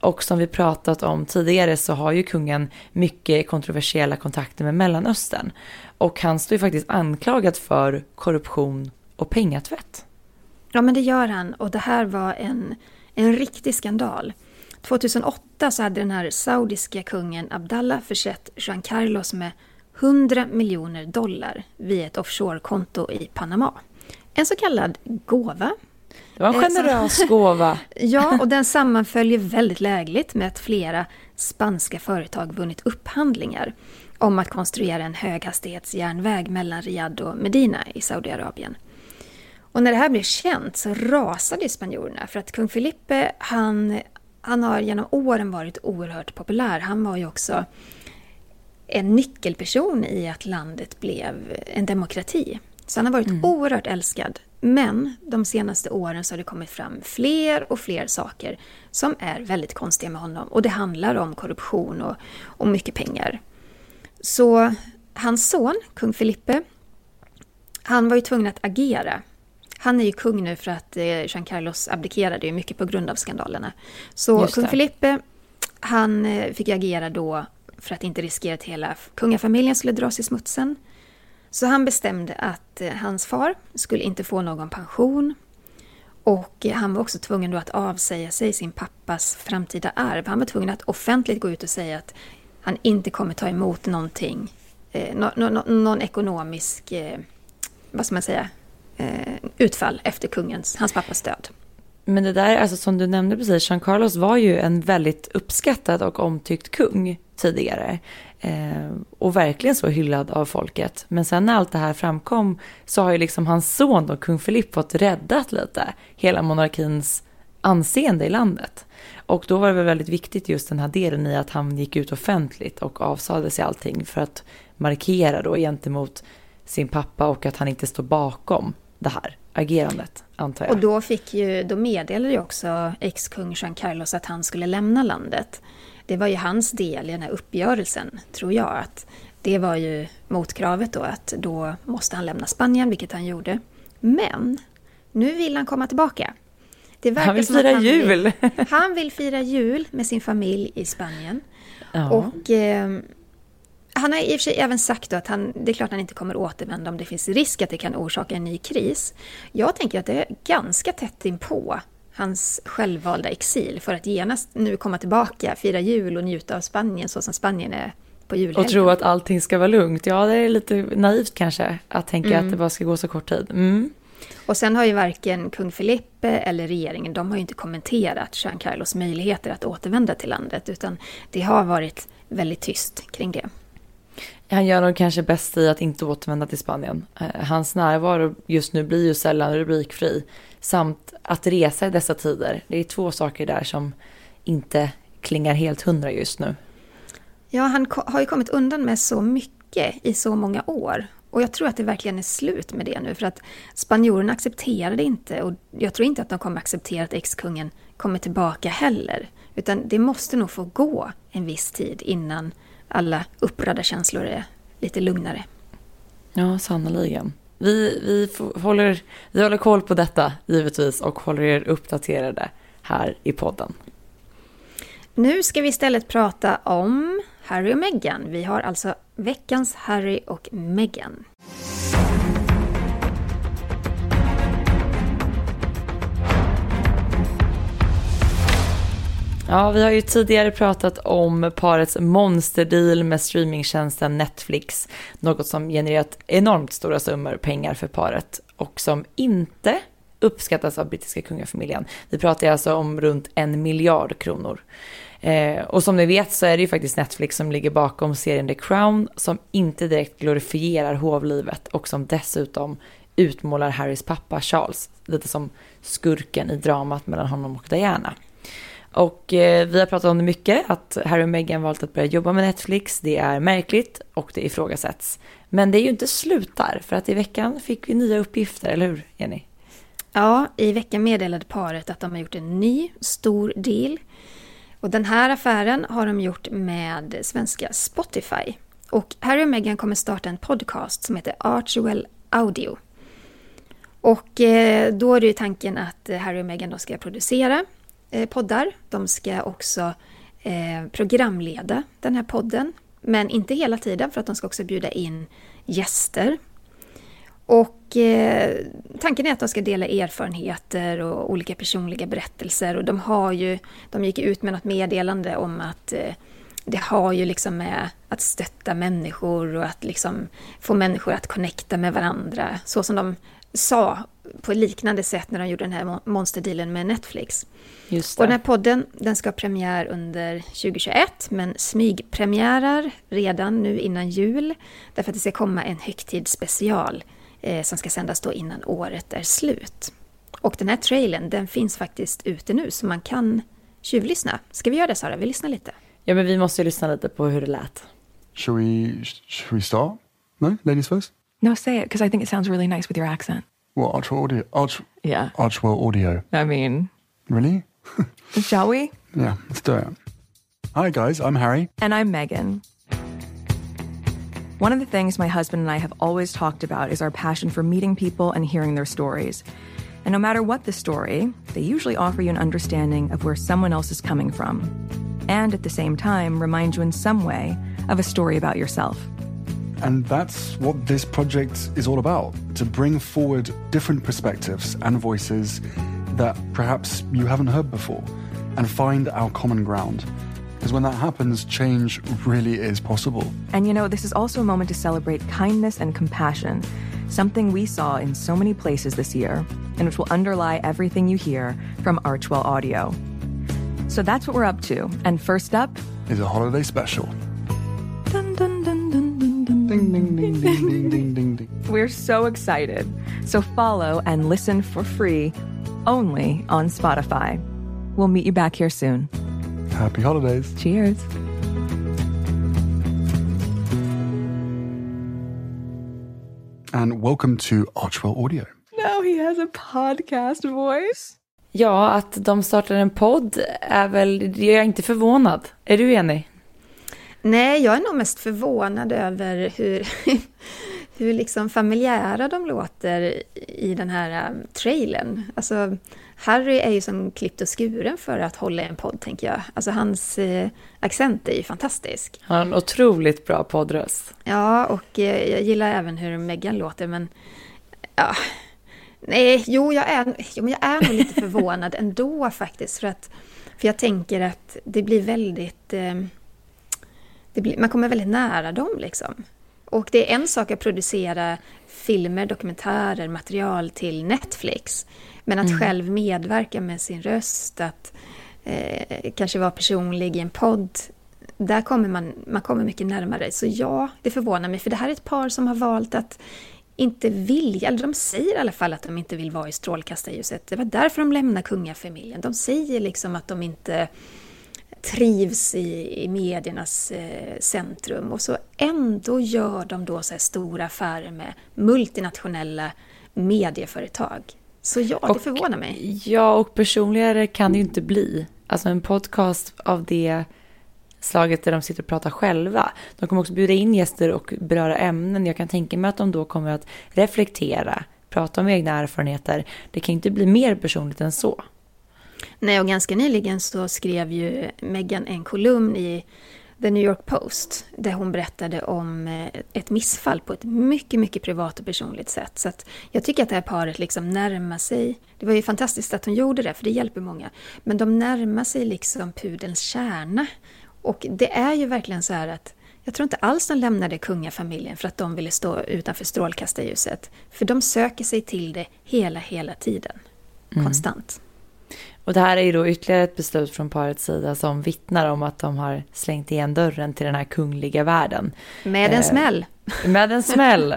[0.00, 5.52] Och som vi pratat om tidigare så har ju kungen mycket kontroversiella kontakter med Mellanöstern.
[5.98, 10.04] Och han står ju faktiskt anklagad för korruption och pengatvätt.
[10.72, 11.54] Ja, men det gör han.
[11.54, 12.74] Och det här var en,
[13.14, 14.32] en riktig skandal.
[14.80, 19.50] 2008 så hade den här saudiska kungen Abdallah försett Jean Carlos med
[20.00, 23.74] 100 miljoner dollar via ett offshorekonto i Panama.
[24.34, 25.72] En så kallad gåva.
[26.36, 27.78] Det var en Eh, generös gåva.
[27.96, 31.06] Ja, och den sammanföljer väldigt lägligt med att flera
[31.36, 33.74] spanska företag vunnit upphandlingar
[34.18, 38.76] om att konstruera en höghastighetsjärnväg mellan Riyadh och Medina i Saudiarabien.
[39.58, 44.00] Och när det här blev känt så rasade spanjorerna för att kung Felipe han,
[44.40, 46.80] han har genom åren varit oerhört populär.
[46.80, 47.64] Han var ju också
[48.86, 52.60] en nyckelperson i att landet blev en demokrati.
[52.86, 54.40] Så han har varit oerhört älskad.
[54.60, 58.58] Men de senaste åren så har det kommit fram fler och fler saker
[58.90, 60.48] som är väldigt konstiga med honom.
[60.48, 63.40] Och det handlar om korruption och, och mycket pengar.
[64.20, 64.74] Så
[65.14, 66.62] hans son, kung Felipe,
[67.82, 69.22] han var ju tvungen att agera.
[69.78, 73.10] Han är ju kung nu för att eh, Jean Carlos abdikerade ju mycket på grund
[73.10, 73.72] av skandalerna.
[74.14, 74.68] Så kung.
[74.68, 75.18] Felipe,
[75.80, 77.46] han eh, fick agera då
[77.78, 80.76] för att inte riskera att hela kungafamiljen skulle dras i smutsen.
[81.50, 85.34] Så han bestämde att eh, hans far skulle inte få någon pension
[86.24, 90.26] och eh, han var också tvungen då att avsäga sig sin pappas framtida arv.
[90.26, 92.14] Han var tvungen att offentligt gå ut och säga att
[92.60, 94.52] han inte kommer ta emot någonting,
[94.92, 97.18] eh, no, no, någon ekonomisk, eh,
[97.90, 98.50] vad ska man säga,
[98.96, 101.48] eh, utfall efter kungens, hans pappas död.
[102.08, 106.02] Men det där, alltså som du nämnde precis, Jean Carlos var ju en väldigt uppskattad
[106.02, 107.98] och omtyckt kung tidigare.
[108.40, 111.04] Eh, och verkligen så hyllad av folket.
[111.08, 114.38] Men sen när allt det här framkom så har ju liksom hans son då, kung
[114.38, 117.22] Philippe, fått räddat lite hela monarkins
[117.60, 118.86] anseende i landet.
[119.26, 121.96] Och då var det väl väldigt viktigt just den här delen i att han gick
[121.96, 124.44] ut offentligt och avsade sig allting för att
[124.76, 126.24] markera då gentemot
[126.64, 130.74] sin pappa och att han inte står bakom det här agerandet, antar jag.
[130.74, 135.02] Och då, fick ju, då meddelade ju också ex-kung Jean Carlos att han skulle lämna
[135.02, 135.62] landet.
[136.06, 138.78] Det var ju hans del i den här uppgörelsen, tror jag.
[138.78, 139.06] att
[139.42, 143.58] Det var ju motkravet då, att då måste han lämna Spanien, vilket han gjorde.
[144.00, 144.58] Men
[145.12, 146.34] nu vill han komma tillbaka.
[147.16, 148.08] han vill fira han jul!
[148.08, 148.32] Vill,
[148.68, 151.40] han vill fira jul med sin familj i Spanien.
[151.92, 152.10] Ja.
[152.10, 152.98] Och eh,
[153.96, 156.14] han har i och för sig även sagt att han, det är klart han inte
[156.14, 159.14] kommer återvända om det finns risk att det kan orsaka en ny kris.
[159.52, 161.80] Jag tänker att det är ganska tätt inpå
[162.14, 167.08] hans självvalda exil för att genast nu komma tillbaka, fira jul och njuta av Spanien
[167.08, 167.94] så som Spanien är
[168.28, 168.64] på julhelgen.
[168.64, 170.06] Och tro att allting ska vara lugnt.
[170.06, 172.44] Ja, det är lite naivt kanske att tänka mm.
[172.44, 173.46] att det bara ska gå så kort tid.
[173.50, 173.90] Mm.
[174.46, 178.58] Och sen har ju varken kung Felipe eller regeringen, de har ju inte kommenterat Jean
[178.58, 180.98] Carlos möjligheter att återvända till landet, utan
[181.30, 183.48] det har varit väldigt tyst kring det.
[184.50, 187.06] Han gör nog kanske bäst i att inte återvända till Spanien.
[187.20, 190.24] Eh, hans närvaro just nu blir ju sällan rubrikfri.
[190.60, 192.64] Samt att resa i dessa tider.
[192.68, 193.94] Det är två saker där som
[194.44, 196.54] inte klingar helt hundra just nu.
[197.48, 201.06] Ja, han har ju kommit undan med så mycket i så många år.
[201.30, 203.40] Och jag tror att det verkligen är slut med det nu, för att
[203.74, 208.18] spanjorerna accepterar det inte och jag tror inte att de kommer acceptera att ex-kungen kommer
[208.18, 209.30] tillbaka heller.
[209.54, 212.52] Utan det måste nog få gå en viss tid innan
[212.88, 214.44] alla upprörda känslor är
[214.80, 215.44] lite lugnare.
[216.32, 217.32] Ja, sannoliken.
[217.58, 218.28] Vi, vi,
[218.60, 222.50] håller, vi håller koll på detta givetvis och håller er uppdaterade
[222.82, 223.72] här i podden.
[225.14, 228.22] Nu ska vi istället prata om Harry och Meghan.
[228.26, 231.24] Vi har alltså veckans Harry och Meghan.
[239.48, 244.88] Ja, vi har ju tidigare pratat om parets monsterdeal med streamingtjänsten Netflix.
[245.20, 249.78] Något som genererat enormt stora summor pengar för paret och som inte
[250.20, 251.84] uppskattas av brittiska kungafamiljen.
[252.10, 254.64] Vi pratar alltså om runt en miljard kronor.
[255.20, 258.48] Eh, och som ni vet så är det ju faktiskt Netflix som ligger bakom serien
[258.48, 262.76] The Crown som inte direkt glorifierar hovlivet och som dessutom
[263.16, 265.50] utmålar Harrys pappa Charles lite som
[265.82, 268.14] skurken i dramat mellan honom och Diana.
[268.96, 272.06] Och eh, vi har pratat om det mycket, att Harry och Meghan valt att börja
[272.06, 273.00] jobba med Netflix.
[273.00, 275.18] Det är märkligt och det ifrågasätts.
[275.48, 278.68] Men det är ju inte slut där, för att i veckan fick vi nya uppgifter,
[278.68, 279.42] eller hur Jenny?
[280.12, 283.98] Ja, i veckan meddelade paret att de har gjort en ny stor deal.
[284.80, 288.54] Och den här affären har de gjort med svenska Spotify.
[288.90, 292.78] Och Harry och Meghan kommer starta en podcast som heter Archwell Audio.
[294.00, 297.64] Och eh, då är det ju tanken att Harry och Meghan då ska producera
[298.16, 298.72] Eh, poddar.
[298.88, 299.92] De ska också
[300.42, 302.72] eh, programleda den här podden.
[303.00, 305.26] Men inte hela tiden för att de ska också bjuda in
[305.66, 306.38] gäster.
[307.46, 308.56] Och eh,
[309.00, 312.76] tanken är att de ska dela erfarenheter och olika personliga berättelser.
[312.76, 313.58] Och de har ju,
[313.90, 316.14] de gick ut med något meddelande om att eh,
[316.64, 320.28] det har ju liksom med att stötta människor och att liksom
[320.60, 322.60] få människor att connecta med varandra.
[322.64, 323.16] Så som de
[323.56, 323.98] sa
[324.40, 327.46] på liknande sätt när de gjorde den här monsterdealen med Netflix.
[327.88, 328.22] Just det.
[328.22, 334.10] Och den här podden den ska ha premiär under 2021 men smygpremiärar redan nu innan
[334.10, 334.54] jul
[334.94, 337.04] därför att det ska komma en högtidsspecial
[337.40, 339.92] eh, som ska sändas då innan året är slut.
[340.40, 343.42] Och den här trailern den finns faktiskt ute nu så man kan
[343.82, 344.40] tjuvlyssna.
[344.50, 345.16] Ska vi göra det Sara?
[345.16, 345.72] Vi lyssnar lite.
[346.04, 347.84] Ja men vi måste ju lyssna lite på hur det lät.
[348.34, 349.98] Should we, should we start?
[350.38, 350.56] No?
[350.62, 351.12] Ladies first?
[351.42, 353.44] No, say it because I think it sounds really nice with your accent.
[353.74, 354.44] Well, Archwell Audio?
[354.52, 355.30] Arch, yeah.
[355.36, 356.22] Archwell Audio.
[356.32, 356.90] I mean...
[357.28, 357.64] Really?
[358.40, 358.92] Shall we?
[359.14, 359.88] Yeah, let's do it.
[360.74, 361.20] Hi, guys.
[361.20, 361.68] I'm Harry.
[361.78, 362.62] And I'm Megan.
[364.58, 367.50] One of the things my husband and I have always talked about is our passion
[367.50, 369.44] for meeting people and hearing their stories.
[370.04, 373.72] And no matter what the story, they usually offer you an understanding of where someone
[373.72, 374.62] else is coming from.
[375.28, 377.58] And at the same time, remind you in some way
[377.88, 378.96] of a story about yourself.
[379.82, 385.60] And that's what this project is all about to bring forward different perspectives and voices
[386.16, 388.02] that perhaps you haven't heard before
[388.56, 390.04] and find our common ground.
[390.58, 393.30] Because when that happens, change really is possible.
[393.52, 396.62] And you know, this is also a moment to celebrate kindness and compassion,
[397.08, 399.44] something we saw in so many places this year,
[399.76, 402.94] and which will underlie everything you hear from Archwell Audio.
[403.88, 404.90] So that's what we're up to.
[405.04, 405.70] And first up
[406.08, 407.08] is a holiday special.
[409.76, 411.48] Ding, ding, ding, ding, ding, ding, ding, ding.
[411.68, 412.86] We're so excited.
[413.26, 415.34] So follow and listen for free
[415.86, 417.38] only on Spotify.
[417.94, 419.10] We'll meet you back here soon.
[419.72, 420.54] Happy holidays.
[420.56, 420.96] Cheers.
[426.72, 428.46] And welcome to Archwell Audio.
[428.78, 431.16] Now he has a podcast voice.
[431.52, 435.48] Ja, att de startar en podd är väl, jag är inte förvånad.
[435.64, 436.28] Är du enig?
[437.26, 439.88] Nej, jag är nog mest förvånad över hur,
[440.96, 445.22] hur liksom familjära de låter i den här um, trailern.
[445.34, 445.76] Alltså,
[446.16, 449.40] Harry är ju som klippt och skuren för att hålla en podd, tänker jag.
[449.54, 450.48] Alltså hans eh,
[450.80, 452.20] accent är ju fantastisk.
[452.22, 454.14] Han har en otroligt bra poddröst.
[454.24, 457.08] Ja, och eh, jag gillar även hur Meghan låter, men
[457.96, 458.16] ja...
[459.00, 462.78] Nej, jo, jag är, jo, men jag är nog lite förvånad ändå faktiskt.
[462.78, 463.10] För, att,
[463.58, 465.72] för jag tänker att det blir väldigt...
[465.72, 465.94] Eh,
[467.40, 469.14] blir, man kommer väldigt nära dem liksom.
[469.64, 474.86] Och det är en sak att producera filmer, dokumentärer, material till Netflix.
[475.24, 475.58] Men att mm.
[475.58, 477.92] själv medverka med sin röst, att
[478.44, 480.78] eh, kanske vara personlig i en podd,
[481.36, 483.32] där kommer man, man kommer mycket närmare.
[483.32, 486.18] Så ja, det förvånar mig, för det här är ett par som har valt att
[486.76, 490.46] inte vilja, eller de säger i alla fall att de inte vill vara i strålkastarljuset.
[490.46, 492.20] Det var därför de lämnar kungafamiljen.
[492.20, 493.88] De säger liksom att de inte
[494.86, 501.10] trivs i, i mediernas eh, centrum och så ändå gör de då så stora affärer
[501.10, 502.72] med multinationella
[503.14, 504.22] medieföretag.
[504.62, 506.02] Så ja, det och, förvånar mig.
[506.04, 508.26] Ja, och personligare kan det ju inte bli.
[508.46, 510.24] Alltså en podcast av det
[511.00, 512.72] slaget där de sitter och pratar själva.
[512.98, 515.26] De kommer också bjuda in gäster och beröra ämnen.
[515.26, 519.44] Jag kan tänka mig att de då kommer att reflektera, prata om egna erfarenheter.
[519.70, 521.42] Det kan inte bli mer personligt än så.
[522.38, 526.04] Nej, och ganska nyligen så skrev ju Meghan en kolumn i
[526.62, 531.22] The New York Post där hon berättade om eh, ett missfall på ett mycket, mycket
[531.22, 532.38] privat och personligt sätt.
[532.38, 532.50] Så
[532.90, 536.14] jag tycker att det här paret liksom närmar sig, det var ju fantastiskt att hon
[536.14, 537.30] gjorde det för det hjälper många,
[537.64, 540.26] men de närmar sig liksom pudelns kärna.
[540.82, 544.76] Och det är ju verkligen så här att jag tror inte alls de lämnade kungafamiljen
[544.76, 547.10] för att de ville stå utanför strålkastarljuset.
[547.30, 549.98] För de söker sig till det hela, hela tiden.
[550.52, 550.64] Mm.
[550.64, 551.20] Konstant.
[552.06, 555.22] Och det här är ju då ytterligare ett beslut från parets sida som vittnar om
[555.22, 558.32] att de har slängt igen dörren till den här kungliga världen.
[558.64, 559.44] Med en eh, smäll.
[559.86, 560.74] Med en smäll.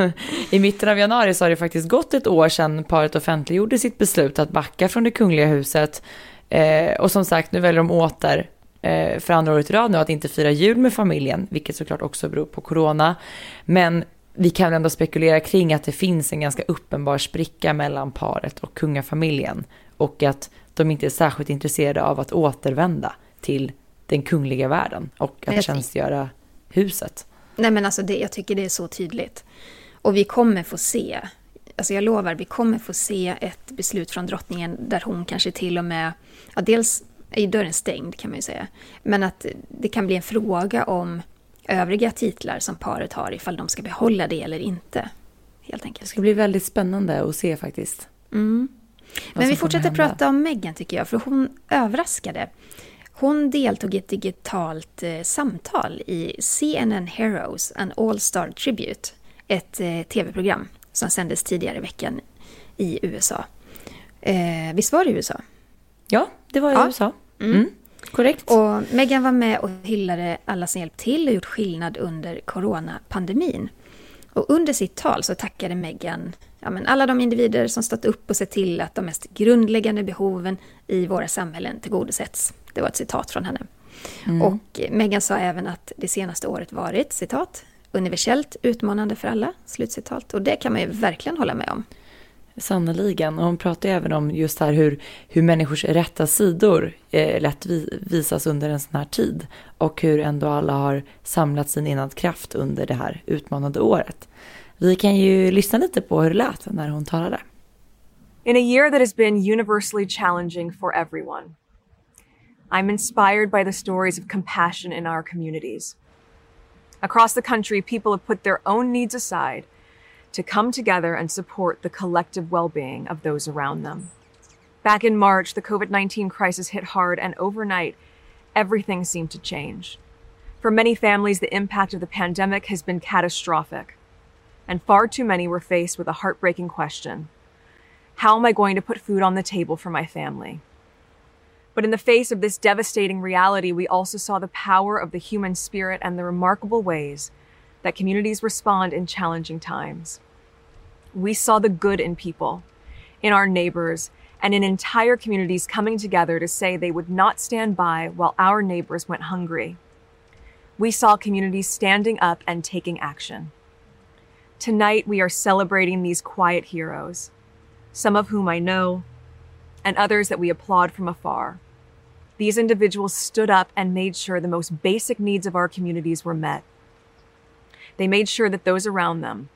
[0.50, 3.98] I mitten av januari så har det faktiskt gått ett år sedan paret offentliggjorde sitt
[3.98, 6.02] beslut att backa från det kungliga huset.
[6.48, 8.50] Eh, och som sagt, nu väljer de åter
[8.82, 12.02] eh, för andra året i rad nu att inte fira jul med familjen, vilket såklart
[12.02, 13.16] också beror på corona.
[13.64, 14.04] Men
[14.34, 18.74] vi kan ändå spekulera kring att det finns en ganska uppenbar spricka mellan paret och
[18.74, 19.64] kungafamiljen
[19.96, 23.72] och att de inte är särskilt intresserade av att återvända till
[24.06, 26.30] den kungliga världen och att tjänstgöra
[26.68, 27.26] huset.
[27.56, 29.44] Nej men alltså det, jag tycker det är så tydligt.
[29.92, 31.20] Och vi kommer få se,
[31.76, 35.78] alltså jag lovar, vi kommer få se ett beslut från drottningen där hon kanske till
[35.78, 36.12] och med,
[36.54, 38.66] ja dels är dörren stängd kan man ju säga,
[39.02, 41.22] men att det kan bli en fråga om
[41.68, 45.10] övriga titlar som paret har ifall de ska behålla det eller inte.
[45.62, 46.00] Helt enkelt.
[46.00, 48.08] Det ska bli väldigt spännande att se faktiskt.
[48.32, 48.68] Mm.
[49.34, 52.48] Men vi fortsätter prata om Meghan tycker jag, för hon överraskade.
[53.12, 59.08] Hon deltog i ett digitalt eh, samtal i CNN Heroes, an All-Star Tribute,
[59.48, 62.20] ett eh, tv-program som sändes tidigare i veckan
[62.76, 63.44] i USA.
[64.20, 65.40] Eh, visst var det i USA?
[66.08, 66.86] Ja, det var i ja.
[66.86, 67.12] USA.
[67.40, 67.56] Mm.
[67.56, 67.70] Mm.
[68.10, 68.50] Korrekt.
[68.50, 73.68] Och Meghan var med och hyllade alla som hjälpt till och gjort skillnad under coronapandemin.
[74.32, 76.32] Och under sitt tal så tackade Meghan
[76.62, 80.02] ja, men alla de individer som stått upp och sett till att de mest grundläggande
[80.02, 80.56] behoven
[80.86, 82.54] i våra samhällen tillgodosetts.
[82.74, 83.60] Det var ett citat från henne.
[84.26, 84.42] Mm.
[84.42, 90.34] Och Meghan sa även att det senaste året varit, citat, universellt utmanande för alla, slutcitat.
[90.34, 91.84] Och det kan man ju verkligen hålla med om.
[92.56, 93.38] Sannoliken.
[93.38, 94.98] Och hon pratar ju även om just här hur,
[95.28, 97.66] hur människors rätta sidor eh, lätt
[98.00, 99.46] visas under en sån här tid.
[99.78, 104.28] Och hur ändå alla har samlat sin enad kraft under det här utmanande året.
[104.82, 107.40] Vi kan ju lyssna lite på hur det lät när hon talade.
[108.44, 111.54] In a year that has been universally challenging for everyone,
[112.70, 115.96] I'm inspired by the stories of compassion in our communities.
[117.00, 119.64] Across the country, people have put their own needs aside
[120.32, 124.10] to come together and support the collective well being of those around them.
[124.82, 127.94] Back in March, the COVID 19 crisis hit hard, and overnight,
[128.56, 129.98] everything seemed to change.
[130.60, 133.96] For many families, the impact of the pandemic has been catastrophic,
[134.66, 137.28] and far too many were faced with a heartbreaking question
[138.16, 140.60] How am I going to put food on the table for my family?
[141.74, 145.18] But in the face of this devastating reality, we also saw the power of the
[145.18, 147.30] human spirit and the remarkable ways
[147.82, 150.20] that communities respond in challenging times.
[151.14, 152.62] We saw the good in people,
[153.22, 154.10] in our neighbors,
[154.42, 158.60] and in entire communities coming together to say they would not stand by while our
[158.60, 159.76] neighbors went hungry.
[160.78, 163.52] We saw communities standing up and taking action.
[164.62, 167.32] Tonight, we are celebrating these quiet heroes,
[167.92, 169.02] some of whom I know,
[169.84, 171.58] and others that we applaud from afar.
[172.38, 176.32] These individuals stood up and made sure the most basic needs of our communities were
[176.32, 176.62] met.
[177.96, 179.48] They made sure that those around them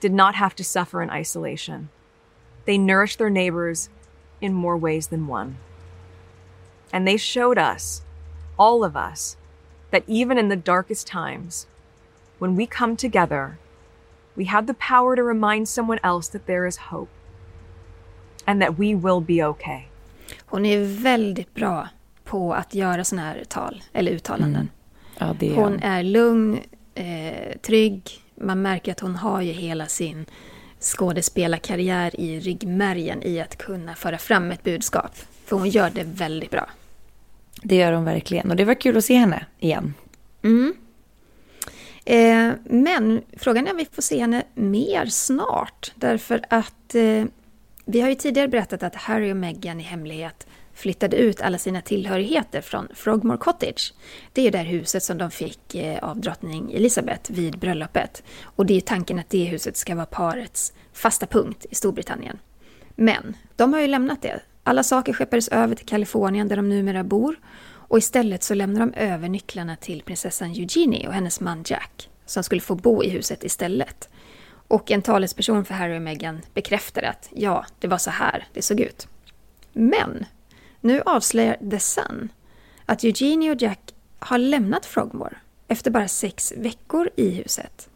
[0.00, 1.90] did not have to suffer in isolation.
[2.64, 3.90] They nourished their neighbors
[4.40, 5.58] in more ways than one.
[6.94, 8.00] And they showed us,
[8.58, 9.36] all of us,
[9.90, 11.66] that even in the darkest times,
[12.38, 13.58] when we come together,
[14.36, 17.10] we have the power to remind someone else that there is hope
[18.44, 19.82] and that we will be okay.
[20.46, 21.88] Hon är väldigt bra
[22.24, 24.68] på att göra såna här tal, eller uttalanden.
[25.18, 25.28] Mm.
[25.30, 25.82] Ja, det är hon hon.
[25.82, 26.58] är lugn,
[26.94, 28.10] eh, trygg.
[28.40, 30.26] Man märker att hon har ju hela sin
[30.80, 35.10] skådespelarkarriär i ryggmärgen i att kunna föra fram ett budskap.
[35.44, 36.68] För hon gör det väldigt bra.
[37.62, 38.50] Det gör hon verkligen.
[38.50, 39.94] Och det var kul att se henne igen.
[40.42, 40.74] Mm.
[42.08, 45.92] Eh, men frågan är om vi får se henne mer snart.
[45.94, 47.24] Därför att eh,
[47.84, 51.80] vi har ju tidigare berättat att Harry och Meghan i hemlighet flyttade ut alla sina
[51.80, 53.94] tillhörigheter från Frogmore Cottage.
[54.32, 58.22] Det är ju det här huset som de fick eh, av drottning Elizabeth vid bröllopet.
[58.42, 62.38] Och det är tanken att det huset ska vara parets fasta punkt i Storbritannien.
[62.94, 64.40] Men de har ju lämnat det.
[64.62, 67.36] Alla saker skeppades över till Kalifornien där de numera bor.
[67.88, 72.08] Och istället så lämnar de över nycklarna till prinsessan Eugenie och hennes man Jack.
[72.26, 74.08] Som skulle få bo i huset istället.
[74.68, 78.62] Och en talesperson för Harry och Meghan bekräftade att ja, det var så här det
[78.62, 79.08] såg ut.
[79.72, 80.26] Men
[80.80, 82.28] nu avslöjar The Sun
[82.86, 85.36] att Eugenie och Jack har lämnat Frogmore
[85.68, 87.88] efter bara sex veckor i huset.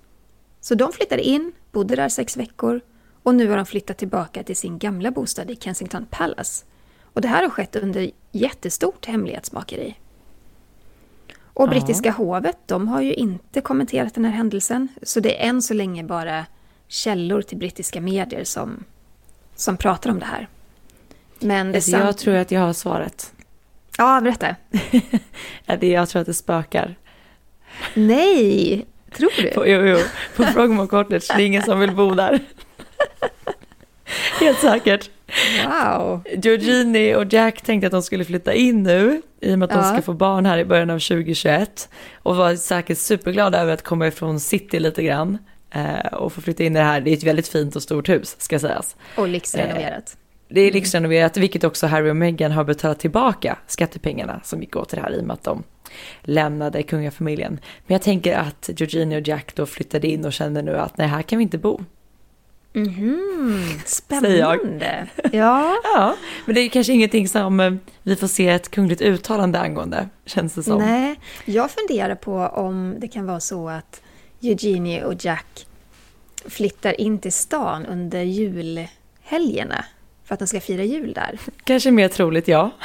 [0.60, 2.80] Så de flyttade in, bodde där sex veckor
[3.22, 6.64] och nu har de flyttat tillbaka till sin gamla bostad i Kensington Palace.
[7.12, 9.94] Och det här har skett under jättestort hemlighetsmakeri.
[11.44, 11.70] Och Ja.
[11.70, 14.88] brittiska hovet, de har ju inte kommenterat den här händelsen.
[15.02, 16.46] Så det är än så länge bara
[16.88, 18.84] källor till brittiska medier som,
[19.54, 20.48] som pratar om det här.
[21.38, 23.32] Men det Alltså, jag tror att jag har svaret.
[23.98, 24.56] Ja, berätta.
[25.80, 26.94] Jag tror att det spökar.
[27.94, 28.86] Nej,
[29.16, 29.50] tror du?
[29.50, 29.98] På, jo, jo,
[30.36, 31.28] på Frogmore Cottage.
[31.36, 32.40] Det är ingen som vill bo där.
[34.40, 35.10] Helt säkert.
[35.66, 36.22] Wow.
[36.42, 39.84] Georgini och Jack tänkte att de skulle flytta in nu i och med att de
[39.86, 39.92] Ja.
[39.92, 41.88] ska få barn här i början av 2021.
[42.14, 45.38] Och var säkert superglada över att komma ifrån city lite grann.
[45.74, 47.00] Eh, och få flytta in i det här.
[47.00, 48.96] Det är ett väldigt fint och stort hus ska sägas.
[49.16, 50.16] Och lyxrenoverat.
[50.48, 54.88] Det är lyxrenoverat, vilket också Harry och Meghan har betalat tillbaka skattepengarna som gick åt
[54.88, 55.62] till det här i och med att de
[56.22, 57.52] lämnade kungafamiljen.
[57.86, 61.08] Men jag tänker att Georgina och Jack då flyttade in och kände nu att nej,
[61.08, 61.80] här kan vi inte bo.
[62.72, 63.86] Jag.
[63.86, 65.06] spännande.
[65.32, 65.76] Ja.
[65.94, 70.08] Ja, men det är kanske ingenting som eh, vi får se ett kungligt uttalande angående,
[70.26, 70.78] känns det som.
[70.78, 74.02] Nej, jag funderar på om det kan vara så att
[74.42, 75.66] Eugenie och Jack
[76.48, 79.84] flyttar in till stan under julhelgerna
[80.24, 81.40] för att de ska fira jul där.
[81.64, 82.70] Kanske mer troligt, ja.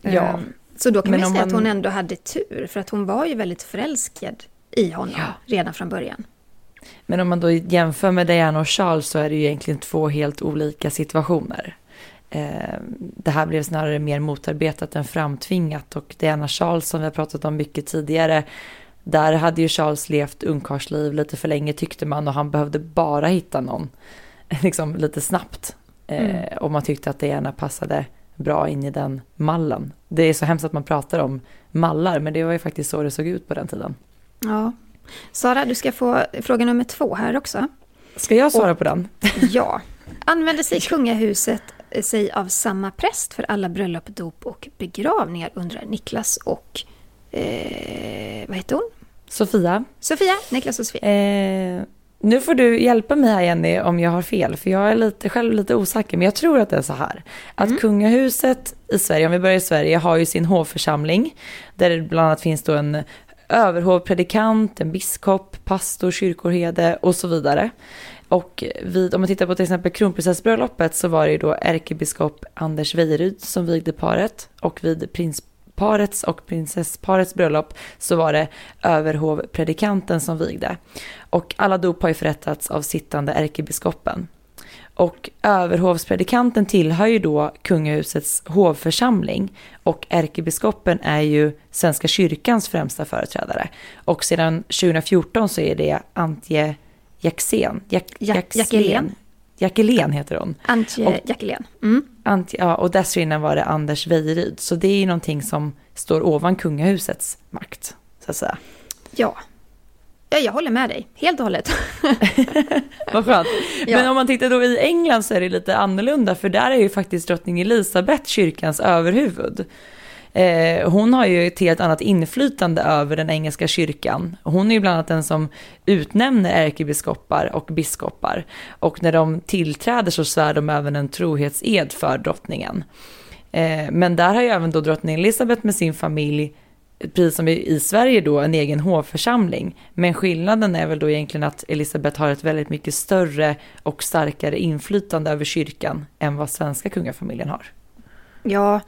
[0.02, 0.22] Ja.
[0.22, 2.90] Ehm, Så då kan Men man säga att man- hon ändå hade tur, för att
[2.90, 6.24] hon var ju väldigt förälskad i honom redan från början.
[7.06, 10.10] Men om man då jämför med Diana och Charles så är det ju egentligen två
[10.10, 11.78] helt olika situationer.
[12.30, 17.12] Eh, Det här blev snarare mer motarbetat än framtvingat och Diana Charles som vi har
[17.12, 18.44] pratat om mycket tidigare,
[19.04, 23.28] där hade ju Charles levt ungkarlsliv lite för länge tyckte man och han behövde bara
[23.28, 23.90] hitta någon
[24.62, 25.76] liksom lite snabbt.
[26.08, 26.58] Eh, Mm.
[26.62, 28.06] Och man tyckte att Diana passade
[28.36, 29.94] bra in i den mallen.
[30.08, 33.04] Det är så hemskt att man pratar om mallar men det var ju faktiskt så
[33.04, 33.96] det såg ut på den tiden.
[34.40, 34.72] Ja.
[35.32, 37.68] Sara, du ska få fråga nummer två här också.
[38.16, 39.08] Ska jag svara på den?
[39.52, 39.82] Ja.
[40.26, 41.64] Använder sig kungahuset
[42.02, 46.82] sig av samma präst för alla bröllop, dop och begravningar undrar Niklas och...
[47.32, 48.90] Eh, vad heter hon?
[49.30, 49.84] Sofia?
[50.00, 51.02] Sofia, Niklas och Sofia.
[51.02, 51.84] Eh,
[52.22, 55.30] nu får du hjälpa mig här Jenny om jag har fel, för jag är lite,
[55.30, 57.24] själv lite osäker, men jag tror att det är så här.
[57.56, 61.36] Att kungahuset i Sverige, om vi börjar i Sverige, har ju sin hovförsamling,
[61.76, 63.04] där det bland annat finns då en
[63.50, 67.70] överhovpredikant, en biskop, pastor, kyrkoherde och så vidare.
[68.30, 72.46] Och vid, om man tittar på till exempel kronprinsessbröllopet så var det ju då ärkebiskop
[72.54, 78.48] Anders Weiryd som vigde paret och vid prinsparets och prinsessparets bröllop så var det
[78.84, 80.78] överhovpredikanten som vigde.
[81.30, 84.28] Och alla dop har ju förrättats av sittande ärkebiskopen.
[84.94, 93.70] Och överhovspredikanten tillhör ju då kungahusets hovförsamling och ärkebiskopen är ju Svenska kyrkans främsta företrädare.
[93.96, 96.76] Och sedan 2014 så är det Antje
[97.20, 97.42] Jak
[98.20, 99.16] Jackelén.
[99.58, 100.56] Jackelén heter hon.
[100.66, 101.68] Antje Jackelén.
[101.84, 102.06] Mm.
[102.52, 104.60] Ja, och dessförinnan var det Anders Wejeryd.
[104.60, 107.96] Så det är ju någonting som står ovan kungahusets makt,
[108.26, 108.58] så att säga.
[109.12, 109.36] Ja,
[110.32, 111.72] Ja, jag håller med dig, helt och hållet.
[113.14, 113.48] Vad skönt.
[113.88, 113.98] Ja.
[113.98, 116.76] Men om man tittar då i England så är det lite annorlunda, för där är
[116.76, 119.66] ju faktiskt drottning Elisabeth kyrkans överhuvud.
[120.34, 124.36] Eh, hon har ju ett helt annat inflytande över den engelska kyrkan.
[124.44, 125.48] Hon är ju bland annat den som
[125.86, 128.46] utnämner ärkebiskopar och biskopar.
[128.70, 132.84] Och när de tillträder så svär de även en trohetsed för drottningen.
[133.52, 136.54] Eh, men där har ju även då drottning Elizabeth med sin familj
[137.00, 139.76] precis som i Sverige då, en egen hovförsamling.
[139.94, 144.60] Men skillnaden är väl då egentligen att Elisabeth har ett väldigt mycket större och starkare
[144.60, 147.66] inflytande över kyrkan än vad svenska kungafamiljen har.
[148.44, 148.82] Ja,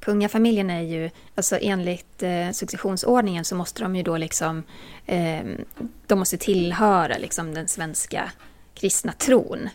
[0.00, 4.62] kungafamiljen är ju, alltså enligt eh, successionsordningen så måste de ju då liksom,
[5.06, 5.40] eh,
[6.06, 8.32] de måste tillhöra liksom den svenska
[8.74, 9.68] kristna tron.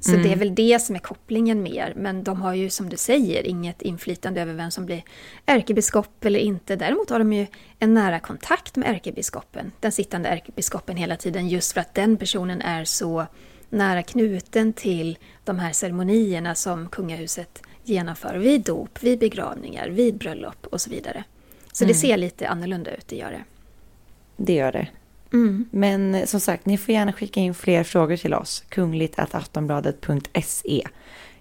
[0.00, 0.22] Så mm.
[0.22, 1.92] det är väl det som är kopplingen mer.
[1.96, 5.02] Men de har ju som du säger inget inflytande över vem som blir
[5.46, 6.76] ärkebiskop eller inte.
[6.76, 7.46] Däremot har de ju
[7.78, 12.62] en nära kontakt med ärkebiskopen, den sittande ärkebiskopen hela tiden, just för att den personen
[12.62, 13.26] är så
[13.68, 20.66] nära knuten till de här ceremonierna som kungahuset genomför vid dop, vid begravningar, vid bröllop
[20.66, 21.24] och så vidare.
[21.72, 21.92] Så mm.
[21.92, 23.44] det ser lite annorlunda ut, det gör det.
[24.36, 24.88] Det gör det.
[25.32, 25.68] Mm.
[25.70, 28.64] Men eh, som sagt, ni får gärna skicka in fler frågor till oss.
[28.68, 30.86] kungligt.aftonbladet.se.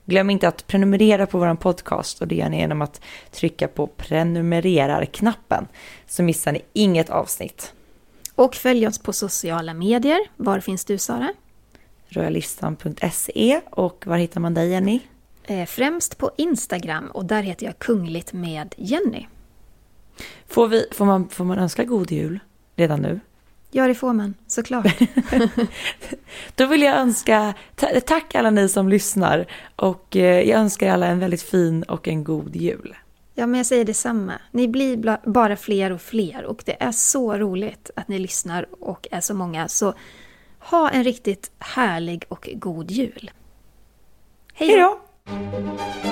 [0.05, 3.87] Glöm inte att prenumerera på vår podcast och det gör ni genom att trycka på
[3.87, 5.67] prenumererar-knappen
[6.07, 7.73] så missar ni inget avsnitt.
[8.35, 10.19] Och följ oss på sociala medier.
[10.35, 11.33] Var finns du Sara?
[12.07, 14.99] Royalistan.se och var hittar man dig Jenny?
[15.47, 19.27] Eh, främst på Instagram och där heter jag Kungligt med Jenny.
[20.47, 22.39] Får, vi, får, man, får man önska god jul
[22.75, 23.19] redan nu?
[23.71, 24.85] Ja, det får man, såklart.
[26.55, 27.53] Då vill jag önska,
[28.05, 32.23] tack alla ni som lyssnar och eh, jag önskar alla en väldigt fin och en
[32.23, 32.95] god jul.
[33.33, 34.33] Ja, men jag säger detsamma.
[34.51, 39.07] Ni blir bara fler och fler och det är så roligt att ni lyssnar och
[39.11, 39.67] är så många.
[39.67, 39.93] Så
[40.59, 43.31] ha en riktigt härlig och god jul.
[44.53, 45.05] Hej då!
[45.28, 46.05] Música